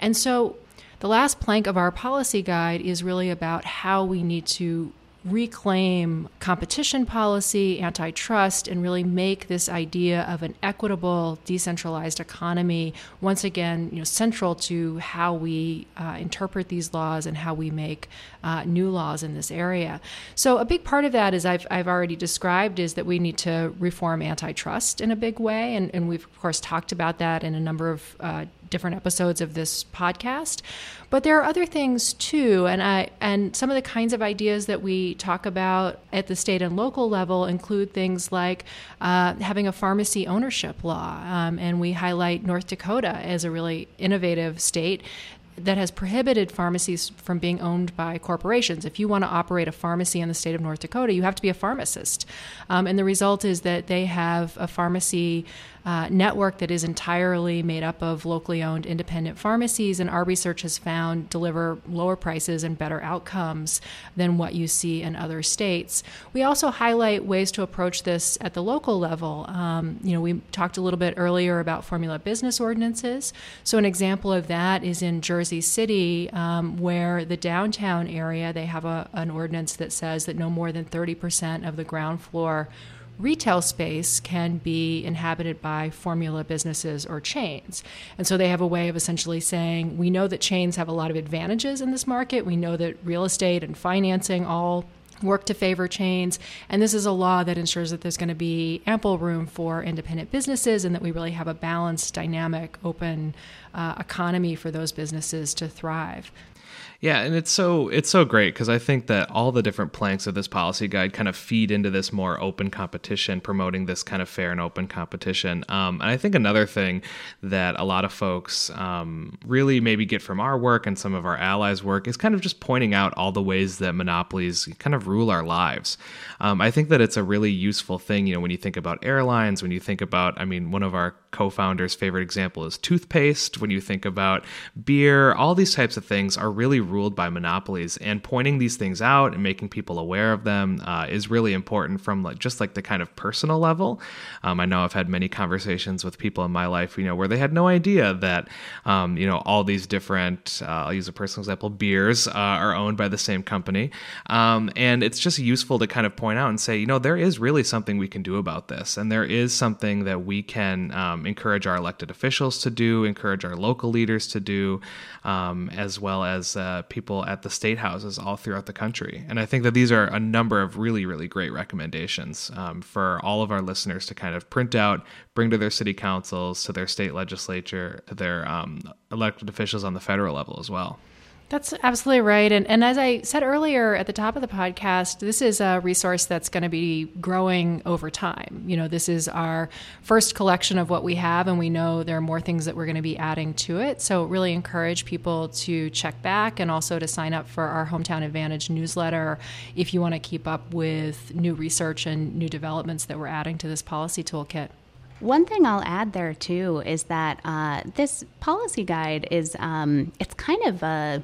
And 0.00 0.16
so 0.16 0.56
the 1.00 1.08
last 1.08 1.38
plank 1.38 1.66
of 1.66 1.76
our 1.76 1.92
policy 1.92 2.42
guide 2.42 2.80
is 2.80 3.02
really 3.02 3.30
about 3.30 3.64
how 3.64 4.04
we 4.04 4.22
need 4.22 4.46
to 4.46 4.92
reclaim 5.24 6.28
competition 6.38 7.06
policy, 7.06 7.80
antitrust, 7.80 8.68
and 8.68 8.82
really 8.82 9.02
make 9.02 9.48
this 9.48 9.68
idea 9.68 10.22
of 10.22 10.42
an 10.42 10.54
equitable, 10.62 11.38
decentralized 11.46 12.20
economy 12.20 12.92
once 13.20 13.42
again, 13.42 13.88
you 13.90 13.98
know, 13.98 14.04
central 14.04 14.54
to 14.54 14.98
how 14.98 15.32
we 15.32 15.86
uh, 15.96 16.16
interpret 16.18 16.68
these 16.68 16.92
laws 16.92 17.24
and 17.24 17.38
how 17.38 17.54
we 17.54 17.70
make 17.70 18.08
uh, 18.42 18.64
new 18.64 18.90
laws 18.90 19.22
in 19.22 19.34
this 19.34 19.50
area. 19.50 20.00
So 20.34 20.58
a 20.58 20.64
big 20.64 20.84
part 20.84 21.06
of 21.06 21.12
that, 21.12 21.32
as 21.32 21.46
I've, 21.46 21.66
I've 21.70 21.88
already 21.88 22.16
described, 22.16 22.78
is 22.78 22.94
that 22.94 23.06
we 23.06 23.18
need 23.18 23.38
to 23.38 23.74
reform 23.78 24.20
antitrust 24.20 25.00
in 25.00 25.10
a 25.10 25.16
big 25.16 25.40
way, 25.40 25.74
and, 25.74 25.90
and 25.94 26.06
we've 26.06 26.24
of 26.24 26.40
course 26.40 26.60
talked 26.60 26.92
about 26.92 27.18
that 27.18 27.42
in 27.42 27.54
a 27.54 27.60
number 27.60 27.90
of 27.90 28.16
uh, 28.20 28.44
different 28.70 28.96
episodes 28.96 29.40
of 29.40 29.54
this 29.54 29.84
podcast. 29.84 30.62
But 31.10 31.22
there 31.22 31.38
are 31.38 31.44
other 31.44 31.66
things 31.66 32.12
too, 32.14 32.66
and 32.66 32.82
I 32.82 33.10
and 33.20 33.54
some 33.54 33.70
of 33.70 33.76
the 33.76 33.82
kinds 33.82 34.12
of 34.12 34.22
ideas 34.22 34.66
that 34.66 34.82
we 34.82 35.14
talk 35.14 35.46
about 35.46 36.00
at 36.12 36.26
the 36.26 36.34
state 36.34 36.60
and 36.60 36.76
local 36.76 37.08
level 37.08 37.44
include 37.46 37.92
things 37.92 38.32
like 38.32 38.64
uh, 39.00 39.34
having 39.34 39.66
a 39.66 39.72
pharmacy 39.72 40.26
ownership 40.26 40.82
law, 40.82 41.20
um, 41.24 41.58
and 41.58 41.80
we 41.80 41.92
highlight 41.92 42.44
North 42.44 42.66
Dakota 42.66 43.10
as 43.10 43.44
a 43.44 43.50
really 43.50 43.86
innovative 43.98 44.60
state 44.60 45.02
that 45.56 45.78
has 45.78 45.90
prohibited 45.90 46.50
pharmacies 46.50 47.10
from 47.10 47.38
being 47.38 47.60
owned 47.60 47.94
by 47.96 48.18
corporations. 48.18 48.84
If 48.84 48.98
you 48.98 49.06
want 49.06 49.22
to 49.22 49.28
operate 49.28 49.68
a 49.68 49.72
pharmacy 49.72 50.20
in 50.20 50.28
the 50.28 50.34
state 50.34 50.54
of 50.54 50.60
North 50.60 50.80
Dakota, 50.80 51.12
you 51.12 51.22
have 51.22 51.36
to 51.36 51.42
be 51.42 51.48
a 51.48 51.54
pharmacist. 51.54 52.26
Um, 52.68 52.86
and 52.86 52.98
the 52.98 53.04
result 53.04 53.44
is 53.44 53.60
that 53.60 53.86
they 53.86 54.06
have 54.06 54.56
a 54.58 54.66
pharmacy 54.66 55.44
uh, 55.84 56.08
network 56.10 56.58
that 56.58 56.70
is 56.70 56.82
entirely 56.82 57.62
made 57.62 57.82
up 57.82 58.02
of 58.02 58.24
locally 58.24 58.62
owned 58.62 58.86
independent 58.86 59.38
pharmacies, 59.38 60.00
and 60.00 60.08
our 60.08 60.24
research 60.24 60.62
has 60.62 60.78
found 60.78 61.28
deliver 61.28 61.78
lower 61.86 62.16
prices 62.16 62.64
and 62.64 62.78
better 62.78 63.02
outcomes 63.02 63.80
than 64.16 64.38
what 64.38 64.54
you 64.54 64.66
see 64.66 65.02
in 65.02 65.14
other 65.14 65.42
states. 65.42 66.02
We 66.32 66.42
also 66.42 66.70
highlight 66.70 67.26
ways 67.26 67.52
to 67.52 67.62
approach 67.62 68.04
this 68.04 68.38
at 68.40 68.54
the 68.54 68.62
local 68.62 68.98
level. 68.98 69.44
Um, 69.48 70.00
you 70.02 70.12
know, 70.14 70.20
we 70.20 70.40
talked 70.52 70.78
a 70.78 70.80
little 70.80 70.98
bit 70.98 71.14
earlier 71.16 71.60
about 71.60 71.84
formula 71.84 72.18
business 72.18 72.60
ordinances. 72.60 73.32
So 73.62 73.76
an 73.76 73.84
example 73.84 74.32
of 74.32 74.46
that 74.46 74.84
is 74.84 75.02
in 75.02 75.20
Jersey 75.20 75.60
City, 75.60 76.30
um, 76.32 76.78
where 76.78 77.24
the 77.24 77.36
downtown 77.36 78.08
area 78.08 78.52
they 78.52 78.66
have 78.66 78.84
a, 78.86 79.10
an 79.12 79.30
ordinance 79.30 79.76
that 79.76 79.92
says 79.92 80.24
that 80.24 80.36
no 80.36 80.48
more 80.48 80.72
than 80.72 80.84
30% 80.84 81.66
of 81.68 81.76
the 81.76 81.84
ground 81.84 82.22
floor 82.22 82.68
retail 83.18 83.62
space 83.62 84.20
can 84.20 84.58
be 84.58 85.04
inhabited 85.04 85.62
by 85.62 85.90
formula 85.90 86.44
businesses 86.44 87.06
or 87.06 87.20
chains. 87.20 87.84
And 88.18 88.26
so 88.26 88.36
they 88.36 88.48
have 88.48 88.60
a 88.60 88.66
way 88.66 88.88
of 88.88 88.96
essentially 88.96 89.40
saying, 89.40 89.96
we 89.96 90.10
know 90.10 90.26
that 90.28 90.40
chains 90.40 90.76
have 90.76 90.88
a 90.88 90.92
lot 90.92 91.10
of 91.10 91.16
advantages 91.16 91.80
in 91.80 91.90
this 91.90 92.06
market. 92.06 92.44
We 92.44 92.56
know 92.56 92.76
that 92.76 92.96
real 93.04 93.24
estate 93.24 93.62
and 93.62 93.76
financing 93.76 94.44
all 94.44 94.84
work 95.22 95.44
to 95.46 95.54
favor 95.54 95.88
chains. 95.88 96.38
And 96.68 96.82
this 96.82 96.92
is 96.92 97.06
a 97.06 97.12
law 97.12 97.44
that 97.44 97.56
ensures 97.56 97.90
that 97.90 98.00
there's 98.00 98.16
going 98.16 98.28
to 98.28 98.34
be 98.34 98.82
ample 98.86 99.18
room 99.18 99.46
for 99.46 99.82
independent 99.82 100.30
businesses 100.30 100.84
and 100.84 100.94
that 100.94 101.02
we 101.02 101.12
really 101.12 101.30
have 101.32 101.48
a 101.48 101.54
balanced, 101.54 102.14
dynamic, 102.14 102.76
open 102.84 103.34
uh, 103.72 103.94
economy 103.98 104.54
for 104.54 104.70
those 104.70 104.92
businesses 104.92 105.54
to 105.54 105.68
thrive. 105.68 106.30
Yeah, 107.04 107.20
and 107.20 107.34
it's 107.34 107.50
so 107.50 107.88
it's 107.88 108.08
so 108.08 108.24
great 108.24 108.54
because 108.54 108.70
I 108.70 108.78
think 108.78 109.08
that 109.08 109.30
all 109.30 109.52
the 109.52 109.60
different 109.60 109.92
planks 109.92 110.26
of 110.26 110.34
this 110.34 110.48
policy 110.48 110.88
guide 110.88 111.12
kind 111.12 111.28
of 111.28 111.36
feed 111.36 111.70
into 111.70 111.90
this 111.90 112.14
more 112.14 112.40
open 112.40 112.70
competition, 112.70 113.42
promoting 113.42 113.84
this 113.84 114.02
kind 114.02 114.22
of 114.22 114.28
fair 114.30 114.50
and 114.50 114.58
open 114.58 114.88
competition. 114.88 115.66
Um, 115.68 116.00
and 116.00 116.08
I 116.08 116.16
think 116.16 116.34
another 116.34 116.64
thing 116.64 117.02
that 117.42 117.78
a 117.78 117.84
lot 117.84 118.06
of 118.06 118.12
folks 118.14 118.70
um, 118.70 119.38
really 119.44 119.80
maybe 119.80 120.06
get 120.06 120.22
from 120.22 120.40
our 120.40 120.56
work 120.56 120.86
and 120.86 120.98
some 120.98 121.12
of 121.12 121.26
our 121.26 121.36
allies' 121.36 121.84
work 121.84 122.08
is 122.08 122.16
kind 122.16 122.34
of 122.34 122.40
just 122.40 122.60
pointing 122.60 122.94
out 122.94 123.12
all 123.18 123.32
the 123.32 123.42
ways 123.42 123.76
that 123.80 123.92
monopolies 123.92 124.64
kind 124.78 124.94
of 124.94 125.06
rule 125.06 125.30
our 125.30 125.44
lives. 125.44 125.98
Um, 126.40 126.62
I 126.62 126.70
think 126.70 126.88
that 126.88 127.02
it's 127.02 127.18
a 127.18 127.22
really 127.22 127.50
useful 127.50 127.98
thing, 127.98 128.26
you 128.26 128.32
know, 128.32 128.40
when 128.40 128.50
you 128.50 128.56
think 128.56 128.78
about 128.78 129.04
airlines, 129.04 129.60
when 129.60 129.72
you 129.72 129.80
think 129.80 130.00
about, 130.00 130.40
I 130.40 130.46
mean, 130.46 130.70
one 130.70 130.82
of 130.82 130.94
our 130.94 131.14
co-founders' 131.32 131.94
favorite 131.94 132.22
example 132.22 132.64
is 132.64 132.78
toothpaste. 132.78 133.60
When 133.60 133.70
you 133.70 133.80
think 133.80 134.06
about 134.06 134.44
beer, 134.84 135.34
all 135.34 135.54
these 135.54 135.74
types 135.74 135.98
of 135.98 136.04
things 136.06 136.38
are 136.38 136.50
really 136.50 136.80
ruled 136.94 137.14
by 137.16 137.28
monopolies, 137.28 137.96
and 137.98 138.22
pointing 138.22 138.58
these 138.58 138.76
things 138.76 139.02
out 139.02 139.34
and 139.34 139.42
making 139.42 139.68
people 139.68 139.98
aware 139.98 140.32
of 140.32 140.44
them 140.44 140.80
uh, 140.84 141.06
is 141.10 141.28
really 141.28 141.52
important 141.52 142.00
from 142.00 142.22
like 142.22 142.38
just 142.38 142.60
like 142.60 142.74
the 142.74 142.82
kind 142.82 143.02
of 143.02 143.14
personal 143.16 143.58
level. 143.58 144.00
Um, 144.44 144.60
I 144.60 144.64
know 144.64 144.84
I've 144.84 144.92
had 144.92 145.08
many 145.08 145.28
conversations 145.28 146.04
with 146.04 146.16
people 146.18 146.44
in 146.44 146.52
my 146.52 146.66
life, 146.66 146.96
you 146.96 147.04
know, 147.04 147.16
where 147.16 147.28
they 147.28 147.38
had 147.38 147.52
no 147.52 147.66
idea 147.66 148.14
that 148.14 148.48
um, 148.84 149.16
you 149.16 149.26
know 149.26 149.38
all 149.44 149.64
these 149.64 149.86
different. 149.86 150.62
Uh, 150.62 150.86
I'll 150.86 150.94
use 150.94 151.08
a 151.08 151.12
personal 151.12 151.42
example: 151.42 151.68
beers 151.68 152.28
uh, 152.28 152.30
are 152.64 152.74
owned 152.74 152.96
by 152.96 153.08
the 153.08 153.18
same 153.18 153.42
company, 153.42 153.90
um, 154.26 154.70
and 154.76 155.02
it's 155.02 155.18
just 155.18 155.38
useful 155.38 155.78
to 155.80 155.86
kind 155.88 156.06
of 156.06 156.14
point 156.14 156.38
out 156.38 156.48
and 156.48 156.60
say, 156.60 156.76
you 156.78 156.86
know, 156.86 157.00
there 157.00 157.16
is 157.16 157.38
really 157.40 157.64
something 157.64 157.98
we 157.98 158.08
can 158.08 158.22
do 158.22 158.36
about 158.36 158.68
this, 158.68 158.96
and 158.96 159.10
there 159.10 159.24
is 159.24 159.52
something 159.52 160.04
that 160.04 160.24
we 160.24 160.42
can 160.42 160.92
um, 160.92 161.26
encourage 161.26 161.66
our 161.66 161.76
elected 161.76 162.10
officials 162.10 162.58
to 162.60 162.70
do, 162.70 163.04
encourage 163.04 163.44
our 163.44 163.56
local 163.56 163.90
leaders 163.90 164.28
to 164.28 164.38
do, 164.38 164.80
um, 165.24 165.68
as 165.70 165.98
well 165.98 166.22
as 166.22 166.56
uh, 166.56 166.82
people 166.88 167.24
at 167.26 167.42
the 167.42 167.50
state 167.50 167.78
houses 167.78 168.18
all 168.18 168.36
throughout 168.36 168.66
the 168.66 168.72
country. 168.72 169.24
And 169.28 169.40
I 169.40 169.46
think 169.46 169.62
that 169.64 169.74
these 169.74 169.92
are 169.92 170.06
a 170.06 170.20
number 170.20 170.60
of 170.60 170.78
really, 170.78 171.06
really 171.06 171.28
great 171.28 171.52
recommendations 171.52 172.50
um, 172.54 172.82
for 172.82 173.20
all 173.22 173.42
of 173.42 173.50
our 173.50 173.62
listeners 173.62 174.06
to 174.06 174.14
kind 174.14 174.34
of 174.34 174.48
print 174.50 174.74
out, 174.74 175.04
bring 175.34 175.50
to 175.50 175.58
their 175.58 175.70
city 175.70 175.94
councils, 175.94 176.64
to 176.64 176.72
their 176.72 176.86
state 176.86 177.14
legislature, 177.14 178.02
to 178.06 178.14
their 178.14 178.46
um, 178.48 178.80
elected 179.10 179.48
officials 179.48 179.84
on 179.84 179.94
the 179.94 180.00
federal 180.00 180.34
level 180.34 180.58
as 180.60 180.70
well. 180.70 180.98
That's 181.50 181.74
absolutely 181.82 182.22
right. 182.22 182.50
And, 182.50 182.66
and 182.66 182.82
as 182.82 182.96
I 182.96 183.20
said 183.20 183.42
earlier 183.42 183.94
at 183.94 184.06
the 184.06 184.14
top 184.14 184.34
of 184.34 184.42
the 184.42 184.48
podcast, 184.48 185.18
this 185.18 185.42
is 185.42 185.60
a 185.60 185.78
resource 185.80 186.24
that's 186.24 186.48
going 186.48 186.62
to 186.62 186.70
be 186.70 187.04
growing 187.20 187.82
over 187.84 188.10
time. 188.10 188.64
You 188.66 188.78
know, 188.78 188.88
this 188.88 189.10
is 189.10 189.28
our 189.28 189.68
first 190.02 190.34
collection 190.34 190.78
of 190.78 190.88
what 190.88 191.04
we 191.04 191.16
have, 191.16 191.46
and 191.46 191.58
we 191.58 191.68
know 191.68 192.02
there 192.02 192.16
are 192.16 192.22
more 192.22 192.40
things 192.40 192.64
that 192.64 192.74
we're 192.74 192.86
going 192.86 192.96
to 192.96 193.02
be 193.02 193.18
adding 193.18 193.52
to 193.54 193.78
it. 193.78 194.00
So, 194.00 194.24
really 194.24 194.54
encourage 194.54 195.04
people 195.04 195.48
to 195.48 195.90
check 195.90 196.20
back 196.22 196.60
and 196.60 196.70
also 196.70 196.98
to 196.98 197.06
sign 197.06 197.34
up 197.34 197.46
for 197.48 197.64
our 197.64 197.86
Hometown 197.86 198.24
Advantage 198.24 198.70
newsletter 198.70 199.38
if 199.76 199.92
you 199.92 200.00
want 200.00 200.14
to 200.14 200.20
keep 200.20 200.48
up 200.48 200.72
with 200.72 201.34
new 201.34 201.52
research 201.54 202.06
and 202.06 202.34
new 202.36 202.48
developments 202.48 203.04
that 203.04 203.18
we're 203.18 203.26
adding 203.26 203.58
to 203.58 203.68
this 203.68 203.82
policy 203.82 204.24
toolkit. 204.24 204.70
One 205.20 205.46
thing 205.46 205.64
I'll 205.64 205.82
add 205.84 206.12
there 206.12 206.34
too 206.34 206.82
is 206.84 207.04
that 207.04 207.40
uh, 207.44 207.82
this 207.94 208.24
policy 208.40 208.84
guide 208.84 209.28
is 209.30 209.56
um, 209.58 210.12
it's 210.20 210.34
kind 210.34 210.62
of 210.66 210.82
a 210.82 211.22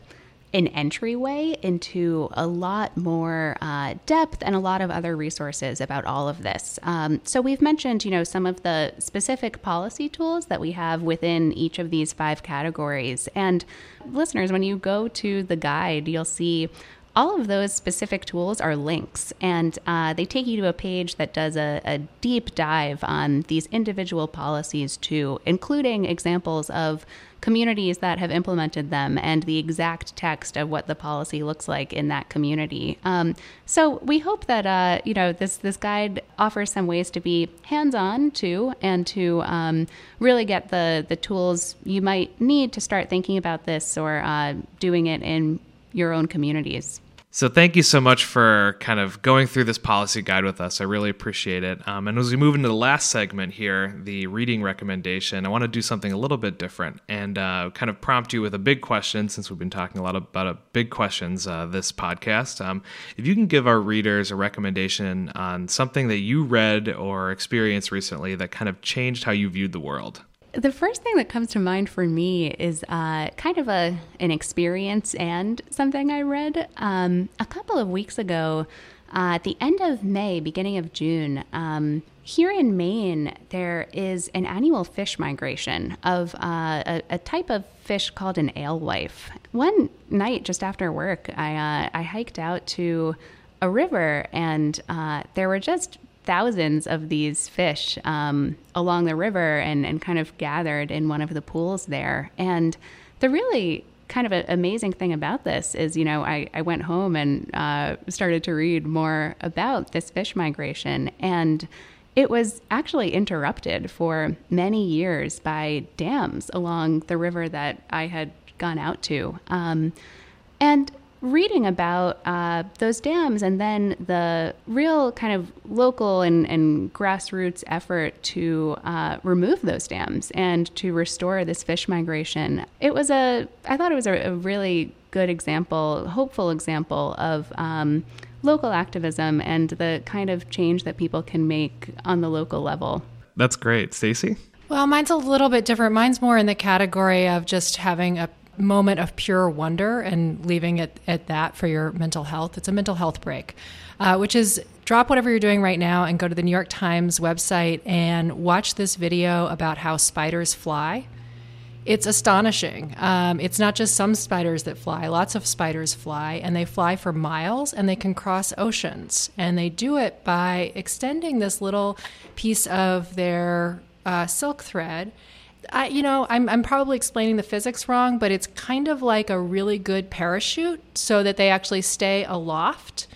an 0.53 0.67
entryway 0.69 1.57
into 1.63 2.29
a 2.33 2.47
lot 2.47 2.97
more 2.97 3.57
uh, 3.61 3.95
depth 4.07 4.43
and 4.45 4.55
a 4.55 4.59
lot 4.59 4.81
of 4.81 4.91
other 4.91 5.17
resources 5.17 5.81
about 5.81 6.05
all 6.05 6.29
of 6.29 6.43
this. 6.43 6.79
Um, 6.83 7.21
so 7.25 7.41
we've 7.41 7.63
mentioned, 7.63 8.05
you 8.05 8.11
know, 8.11 8.25
some 8.25 8.47
of 8.47 8.63
the 8.63 8.93
specific 8.99 9.63
policy 9.63 10.09
tools 10.09 10.47
that 10.47 10.61
we 10.61 10.73
have 10.73 11.03
within 11.03 11.53
each 11.53 11.79
of 11.79 11.91
these 11.91 12.13
five 12.13 12.43
categories. 12.43 13.29
And 13.35 13.65
listeners, 14.07 14.51
when 14.51 14.63
you 14.63 14.77
go 14.77 15.07
to 15.09 15.43
the 15.45 15.57
guide, 15.57 16.09
you'll 16.09 16.25
see 16.25 16.69
all 17.17 17.41
of 17.41 17.49
those 17.49 17.73
specific 17.73 18.25
tools 18.25 18.61
are 18.61 18.77
links, 18.77 19.33
and 19.41 19.79
uh, 19.87 20.13
they 20.13 20.25
take 20.25 20.47
you 20.47 20.61
to 20.61 20.69
a 20.69 20.73
page 20.73 21.17
that 21.17 21.35
does 21.35 21.57
a, 21.57 21.81
a, 21.85 21.99
deep 22.21 22.55
dive 22.55 23.03
on 23.03 23.43
these 23.43 23.67
individual 23.67 24.29
policies, 24.29 24.97
too, 24.97 25.41
including 25.45 26.05
examples 26.05 26.71
of 26.71 27.05
communities 27.41 27.99
that 27.99 28.19
have 28.19 28.31
implemented 28.31 28.91
them 28.91 29.17
and 29.19 29.45
the 29.45 29.59
exact 29.59 30.15
text 30.15 30.57
of 30.57 30.69
what 30.69 30.87
the 30.87 30.95
policy 30.95 31.43
looks 31.43 31.67
like 31.67 31.93
in 31.93 32.09
that 32.09 32.29
community. 32.29 32.99
Um, 33.05 33.35
so 33.65 33.99
we 33.99 34.19
hope 34.19 34.45
that 34.47 34.67
uh, 34.67 35.01
you 35.05 35.15
know 35.15 35.33
this 35.33 35.57
this 35.57 35.77
guide 35.77 36.23
offers 36.39 36.71
some 36.71 36.87
ways 36.87 37.11
to 37.11 37.21
be 37.21 37.49
hands-on 37.63 38.31
too, 38.31 38.75
and 38.83 39.07
to 39.09 39.43
um, 39.43 39.87
really 40.19 40.45
get 40.45 40.69
the 40.69 41.05
the 41.09 41.17
tools 41.17 41.75
you 41.85 42.03
might 42.03 42.41
need 42.41 42.73
to 42.75 42.81
start 42.81 43.09
thinking 43.09 43.37
about 43.37 43.65
this 43.65 43.97
or 43.97 44.19
uh, 44.21 44.55
doing 44.79 45.07
it 45.07 45.23
in 45.23 45.59
your 45.93 46.13
own 46.13 46.27
communities. 46.27 47.01
So 47.33 47.49
thank 47.49 47.77
you 47.77 47.85
so 47.85 48.01
much 48.01 48.25
for 48.25 48.77
kind 48.81 48.99
of 48.99 49.23
going 49.23 49.47
through 49.47 49.63
this 49.63 49.79
policy 49.79 50.21
guide 50.21 50.43
with 50.43 50.61
us. 50.61 50.81
I 50.81 50.85
really 50.85 51.11
appreciate 51.11 51.63
it. 51.63 51.87
Um, 51.87 52.09
and 52.09 52.19
as 52.19 52.29
we 52.29 52.37
move 52.37 52.57
into 52.57 52.67
the 52.67 52.75
last 52.75 53.09
segment 53.09 53.53
here, 53.53 53.97
the 54.03 54.27
reading 54.27 54.65
recommendation, 54.65 55.47
I 55.47 55.49
want 55.49 55.63
to 55.63 55.69
do 55.69 55.81
something 55.81 56.11
a 56.11 56.17
little 56.17 56.39
bit 56.39 56.59
different 56.59 57.01
and 57.09 57.39
uh, 57.39 57.71
kind 57.73 57.89
of 57.89 58.01
prompt 58.01 58.33
you 58.33 58.43
with 58.43 58.53
a 58.53 58.59
big 58.59 58.81
question 58.81 59.29
since 59.29 59.49
we've 59.49 59.61
been 59.61 59.71
talking 59.71 60.01
a 60.01 60.03
lot 60.03 60.17
about 60.17 60.47
uh, 60.49 60.55
big 60.73 60.91
questions 60.91 61.47
uh, 61.47 61.67
this 61.67 61.93
podcast. 61.93 62.65
Um, 62.65 62.83
if 63.17 63.29
you 63.29 63.37
can 63.37 63.47
give 63.47 63.69
our 63.69 63.81
readers 63.81 64.33
a 64.33 64.37
recommendation 64.37 65.29
on 65.37 65.69
something 65.69 66.09
that 66.09 66.19
you 66.19 66.43
read 66.43 66.89
or 66.89 67.31
experienced 67.31 67.93
recently 67.93 68.35
that 68.35 68.51
kind 68.51 68.69
of 68.69 68.83
changed 68.83 69.23
how 69.23 69.33
you 69.33 69.49
viewed 69.49 69.71
the 69.71 69.79
world. 69.79 70.25
The 70.53 70.73
first 70.73 71.03
thing 71.03 71.17
that 71.17 71.29
comes 71.29 71.49
to 71.51 71.61
mind 71.61 71.89
for 71.89 72.05
me 72.05 72.49
is 72.49 72.85
uh, 72.89 73.29
kind 73.37 73.57
of 73.59 73.69
a 73.69 73.99
an 74.19 74.31
experience 74.31 75.15
and 75.15 75.63
something 75.71 76.11
I 76.11 76.23
read 76.23 76.69
um, 76.77 77.29
a 77.39 77.47
couple 77.47 77.79
of 77.79 77.89
weeks 77.89 78.19
ago. 78.19 78.67
Uh, 79.13 79.35
at 79.35 79.45
the 79.45 79.57
end 79.61 79.81
of 79.81 80.05
May, 80.05 80.39
beginning 80.39 80.79
of 80.79 80.93
June, 80.93 81.45
um, 81.53 82.03
here 82.23 82.51
in 82.51 82.77
Maine, 82.77 83.37
there 83.49 83.89
is 83.93 84.29
an 84.35 84.47
annual 84.47 84.85
fish 84.85 85.19
migration 85.19 85.97
of 86.05 86.35
uh, 86.37 86.83
a, 86.87 87.03
a, 87.11 87.19
type 87.19 87.51
of 87.51 87.65
fish 87.83 88.11
called 88.11 88.39
an 88.39 88.57
alewife. 88.57 89.31
One 89.51 89.91
night, 90.11 90.45
just 90.45 90.63
after 90.63 90.93
work, 90.93 91.29
I, 91.37 91.57
uh, 91.57 91.91
I 91.93 92.03
hiked 92.03 92.39
out 92.39 92.69
to 92.69 93.17
a 93.61 93.69
river, 93.69 94.27
and 94.33 94.81
uh, 94.89 95.25
there 95.35 95.49
were 95.49 95.59
just 95.59 95.99
thousands 96.31 96.87
of 96.87 97.09
these 97.09 97.49
fish 97.49 97.99
um, 98.05 98.57
along 98.77 99.05
the 99.05 99.17
river 99.17 99.59
and, 99.59 99.85
and 99.85 100.01
kind 100.01 100.17
of 100.17 100.39
gathered 100.39 100.93
in 100.93 101.09
one 101.09 101.21
of 101.21 101.35
the 101.35 101.43
pools 101.43 101.87
there. 101.87 102.31
And 102.39 102.77
the 103.19 103.29
really 103.29 103.85
kind 104.07 104.33
of 104.33 104.45
amazing 104.49 104.93
thing 104.93 105.13
about 105.13 105.43
this 105.43 105.75
is, 105.75 105.97
you 105.97 106.05
know, 106.05 106.23
I, 106.25 106.49
I 106.55 106.63
went 106.63 106.83
home 106.83 107.17
and 107.17 107.51
uh, 107.53 107.97
started 108.07 108.45
to 108.45 108.53
read 108.53 108.87
more 108.87 109.35
about 109.41 109.91
this 109.91 110.09
fish 110.09 110.37
migration. 110.37 111.11
And 111.19 111.67
it 112.15 112.31
was 112.31 112.63
actually 112.71 113.13
interrupted 113.13 113.91
for 113.91 114.37
many 114.51 114.87
years 114.87 115.41
by 115.41 115.85
dams 115.97 116.49
along 116.55 117.01
the 117.09 117.17
river 117.17 117.49
that 117.49 117.83
I 117.91 118.07
had 118.07 118.31
gone 118.59 118.79
out 118.79 119.03
to. 119.03 119.41
Um, 119.49 119.93
and 120.61 120.93
reading 121.23 121.67
about 121.67 122.19
uh, 122.25 122.63
those 122.79 123.01
dams 123.01 123.43
and 123.43 123.61
then 123.61 123.97
the 124.07 124.55
real 124.67 125.13
kind 125.13 125.35
of 125.35 125.53
local 125.71 126.23
and, 126.23 126.49
and 126.49 126.93
grassroots 126.95 127.63
effort 127.67 128.21
to 128.23 128.77
uh, 128.85 129.19
remove 129.23 129.61
those 129.63 129.87
dams 129.87 130.31
and 130.33 130.75
to 130.77 130.93
restore 130.93 131.45
this 131.45 131.63
fish 131.63 131.89
migration, 131.89 132.65
it 132.81 132.95
was 132.95 133.11
a, 133.11 133.47
I 133.67 133.77
thought 133.77 133.93
it 133.93 133.97
was 133.97 134.07
a, 134.07 134.29
a 134.29 134.35
really 134.35 134.95
good 135.11 135.29
example, 135.29 136.09
hopeful 136.09 136.51
example 136.51 137.15
of. 137.19 137.53
Um, 137.57 138.05
local 138.43 138.73
activism 138.73 139.41
and 139.43 139.69
the 139.71 140.03
kind 140.07 140.31
of 140.31 140.49
change 140.51 140.85
that 140.85 140.97
people 140.97 141.23
can 141.23 141.47
make 141.47 141.91
on 142.05 142.23
the 142.23 142.29
local 142.31 142.63
level. 142.63 143.03
That's 143.37 143.57
great. 143.57 143.95
Stacy? 143.95 144.37
Well, 144.69 144.87
mine's 144.87 145.11
a 145.11 145.17
little 145.17 145.49
bit 145.49 145.65
different. 145.65 145.95
Mine's 145.95 146.23
more 146.23 146.39
in 146.39 146.47
the 146.47 146.55
category 146.55 147.29
of 147.29 147.45
just 147.45 147.77
having 147.77 148.19
a 148.19 148.29
moment 148.61 149.01
of 149.01 149.17
pure 149.17 149.49
wonder 149.49 150.01
and 150.01 150.45
leaving 150.45 150.79
it 150.79 151.01
at 151.07 151.27
that 151.27 151.57
for 151.57 151.67
your 151.67 151.93
mental 151.93 152.25
health. 152.25 152.59
It's 152.59 152.69
a 152.69 152.73
mental 152.73 152.95
health 152.95 153.21
break, 153.21 153.55
uh, 153.99 154.17
which 154.17 154.35
is 154.35 154.63
drop 154.85 155.09
whatever 155.09 155.31
you're 155.31 155.39
doing 155.39 155.63
right 155.63 155.79
now 155.79 156.05
and 156.05 156.19
go 156.19 156.27
to 156.27 156.35
the 156.35 156.43
New 156.43 156.51
York 156.51 156.67
Times 156.69 157.21
website 157.21 157.81
and 157.87 158.33
watch 158.45 158.75
this 158.75 158.97
video 158.97 159.47
about 159.47 159.79
how 159.79 159.97
spiders 159.97 160.53
fly. 160.55 161.07
It's 161.87 162.07
astonishing. 162.07 162.95
Um, 162.99 163.41
it's 163.41 163.59
not 163.59 163.75
just 163.75 163.95
some 163.95 164.15
spiders 164.15 164.65
that 164.65 164.77
fly, 164.77 165.07
lots 165.07 165.35
of 165.35 165.47
spiders 165.47 165.95
fly, 165.95 166.35
and 166.43 166.55
they 166.55 166.65
fly 166.65 166.97
for 166.97 167.13
miles 167.13 167.73
and 167.73 167.89
they 167.89 167.97
can 167.97 168.15
cross 168.15 168.53
oceans. 168.59 169.31
And 169.39 169.57
they 169.57 169.71
do 169.71 169.97
it 169.97 170.23
by 170.23 170.73
extending 170.75 171.39
this 171.39 171.61
little 171.61 171.97
piece 172.37 172.67
of 172.67 173.17
their 173.17 173.81
uh, 174.05 174.27
silk 174.27 174.63
thread 174.63 175.13
I, 175.71 175.89
you 175.89 176.03
know, 176.03 176.27
I'm, 176.29 176.49
I'm 176.49 176.63
probably 176.63 176.97
explaining 176.97 177.37
the 177.37 177.43
physics 177.43 177.89
wrong, 177.89 178.19
but 178.19 178.31
it's 178.31 178.47
kind 178.49 178.89
of 178.89 179.03
like 179.03 179.31
a 179.31 179.39
really 179.39 179.79
good 179.79 180.11
parachute 180.11 180.81
so 180.97 181.23
that 181.23 181.37
they 181.37 181.51
actually 181.51 181.83
stay 181.83 182.25
aloft 182.25 183.07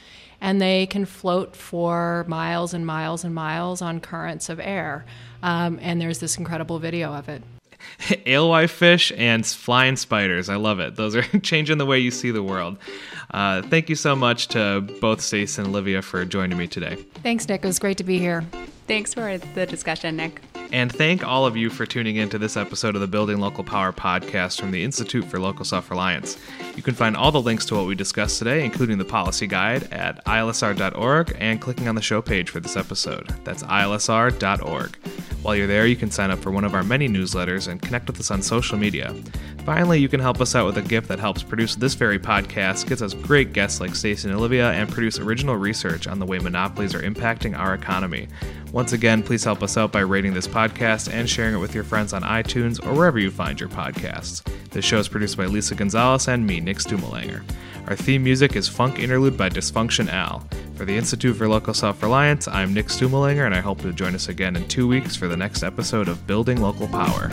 and 0.41 0.61
they 0.61 0.87
can 0.87 1.07
float 1.07 1.57
for 1.57 2.25
miles 2.29 2.75
and 2.75 2.85
miles 2.85 3.25
and 3.25 3.35
miles 3.35 3.81
on 3.81 4.01
currents 4.01 4.49
of 4.49 4.61
air. 4.61 5.05
Um, 5.43 5.79
and 5.81 6.01
there's 6.01 6.19
this 6.19 6.37
incredible 6.37 6.79
video 6.79 7.13
of 7.15 7.29
it. 7.29 7.43
alewife 8.27 8.71
fish 8.71 9.13
and 9.17 9.47
flying 9.47 9.97
spiders. 9.97 10.49
I 10.49 10.57
love 10.57 10.81
it. 10.81 10.97
Those 10.97 11.17
are 11.17 11.23
changing 11.41 11.79
the 11.79 11.87
way 11.87 11.99
you 11.99 12.11
see 12.11 12.31
the 12.31 12.43
world. 12.43 12.79
Uh, 13.31 13.63
thank 13.63 13.89
you 13.89 13.97
so 13.97 14.15
much 14.15 14.49
to 14.49 14.83
both 15.01 15.21
Stace 15.21 15.59
and 15.59 15.69
Olivia 15.69 16.03
for 16.03 16.25
joining 16.25 16.59
me 16.59 16.67
today. 16.67 16.97
Thanks, 17.23 17.49
Nick. 17.49 17.65
It 17.65 17.67
was 17.67 17.79
great 17.79 17.99
to 17.99 18.05
be 18.05 18.19
here. 18.19 18.45
Thanks 18.87 19.15
for 19.15 19.39
the 19.39 19.67
discussion, 19.67 20.17
Nick. 20.17 20.41
And 20.73 20.91
thank 20.91 21.25
all 21.25 21.47
of 21.47 21.57
you 21.57 21.71
for 21.71 21.87
tuning 21.87 22.17
in 22.17 22.29
to 22.31 22.39
this 22.39 22.57
episode 22.57 22.95
of 22.97 23.01
the 23.01 23.07
Building 23.07 23.39
Local 23.39 23.63
Power 23.63 23.93
podcast 23.93 24.61
from 24.61 24.73
the 24.73 24.83
Institute 24.83 25.25
for 25.25 25.39
Local 25.39 25.65
Self 25.65 25.89
Reliance. 25.89 26.37
You 26.75 26.83
can 26.83 26.95
find 26.95 27.17
all 27.17 27.31
the 27.31 27.41
links 27.41 27.65
to 27.67 27.77
what 27.77 27.87
we 27.87 27.95
discussed 27.95 28.39
today, 28.39 28.65
including 28.65 28.99
the 28.99 29.05
policy 29.05 29.47
guide, 29.47 29.85
at 29.93 30.25
ilsr.org 30.25 31.37
and 31.39 31.61
clicking 31.61 31.87
on 31.89 31.95
the 31.95 32.03
show 32.03 32.21
page 32.21 32.51
for 32.51 32.61
this 32.61 32.77
episode. 32.77 33.29
That's 33.45 33.63
ilsr.org. 33.63 34.97
While 35.43 35.57
you're 35.57 35.67
there, 35.67 35.87
you 35.87 35.97
can 35.97 36.11
sign 36.11 36.31
up 36.31 36.41
for 36.41 36.51
one 36.51 36.65
of 36.65 36.75
our 36.75 36.83
many 36.83 37.09
newsletters 37.09 37.69
and 37.69 37.81
connect 37.81 38.07
with 38.07 38.19
us 38.19 38.31
on 38.31 38.43
social 38.43 38.77
media. 38.79 39.15
Finally, 39.65 39.99
you 39.99 40.11
can 40.11 40.21
help 40.21 40.43
us 40.43 40.55
out 40.55 40.67
with 40.67 40.77
a 40.77 40.83
gift 40.83 41.09
that 41.09 41.19
helps 41.19 41.43
produce 41.43 41.75
this 41.75 41.95
very 41.95 42.19
podcast, 42.19 42.87
gets 42.87 43.01
us 43.01 43.15
great 43.15 43.55
guests 43.55 43.81
like 43.81 43.95
Stacy 43.95 44.29
and 44.29 44.37
Olivia, 44.37 44.71
and 44.73 44.91
produce 44.91 45.19
original 45.19 45.57
research 45.57 46.07
on 46.07 46.19
the 46.19 46.27
way 46.27 46.39
monopolies 46.39 46.95
are 46.95 47.01
impacting 47.01 47.59
our 47.59 47.73
economy. 47.73 48.29
Once 48.73 48.93
again, 48.93 49.23
please 49.23 49.43
help 49.43 49.63
us 49.63 49.79
out 49.79 49.91
by 49.91 50.01
rating 50.01 50.35
this 50.35 50.47
podcast 50.47 51.11
and 51.11 51.31
sharing 51.31 51.55
it 51.55 51.59
with 51.59 51.75
your 51.75 51.85
friends 51.85 52.13
on 52.13 52.23
iTunes 52.23 52.85
or 52.85 52.93
wherever 52.93 53.19
you 53.19 53.31
find 53.31 53.59
your 53.59 53.71
podcasts. 53.71 54.45
This 54.69 54.85
show 54.85 54.99
is 54.99 55.09
produced 55.09 55.39
by 55.39 55.47
Lisa 55.47 55.75
Gonzalez 55.75 56.29
and 56.29 56.47
me, 56.47 56.61
Nick 56.61 56.79
Stumo-Langer. 56.79 57.43
Our 57.87 57.97
theme 57.97 58.23
music 58.23 58.57
is 58.57 58.69
Funk 58.69 58.99
Interlude 58.99 59.39
by 59.39 59.49
Dysfunction 59.49 60.13
Al. 60.13 60.47
For 60.75 60.85
the 60.85 60.97
Institute 60.97 61.37
for 61.37 61.49
Local 61.49 61.73
Self 61.73 62.03
Reliance, 62.03 62.49
I'm 62.49 62.75
Nick 62.75 62.89
Stumo-Langer, 62.89 63.47
and 63.47 63.55
I 63.55 63.61
hope 63.61 63.83
you'll 63.83 63.93
join 63.93 64.15
us 64.15 64.29
again 64.29 64.57
in 64.57 64.69
two 64.69 64.87
weeks 64.87 65.17
for 65.17 65.27
the 65.27 65.37
next 65.39 65.63
episode 65.63 66.09
of 66.09 66.27
Building 66.27 66.61
Local 66.61 66.89
Power. 66.89 67.31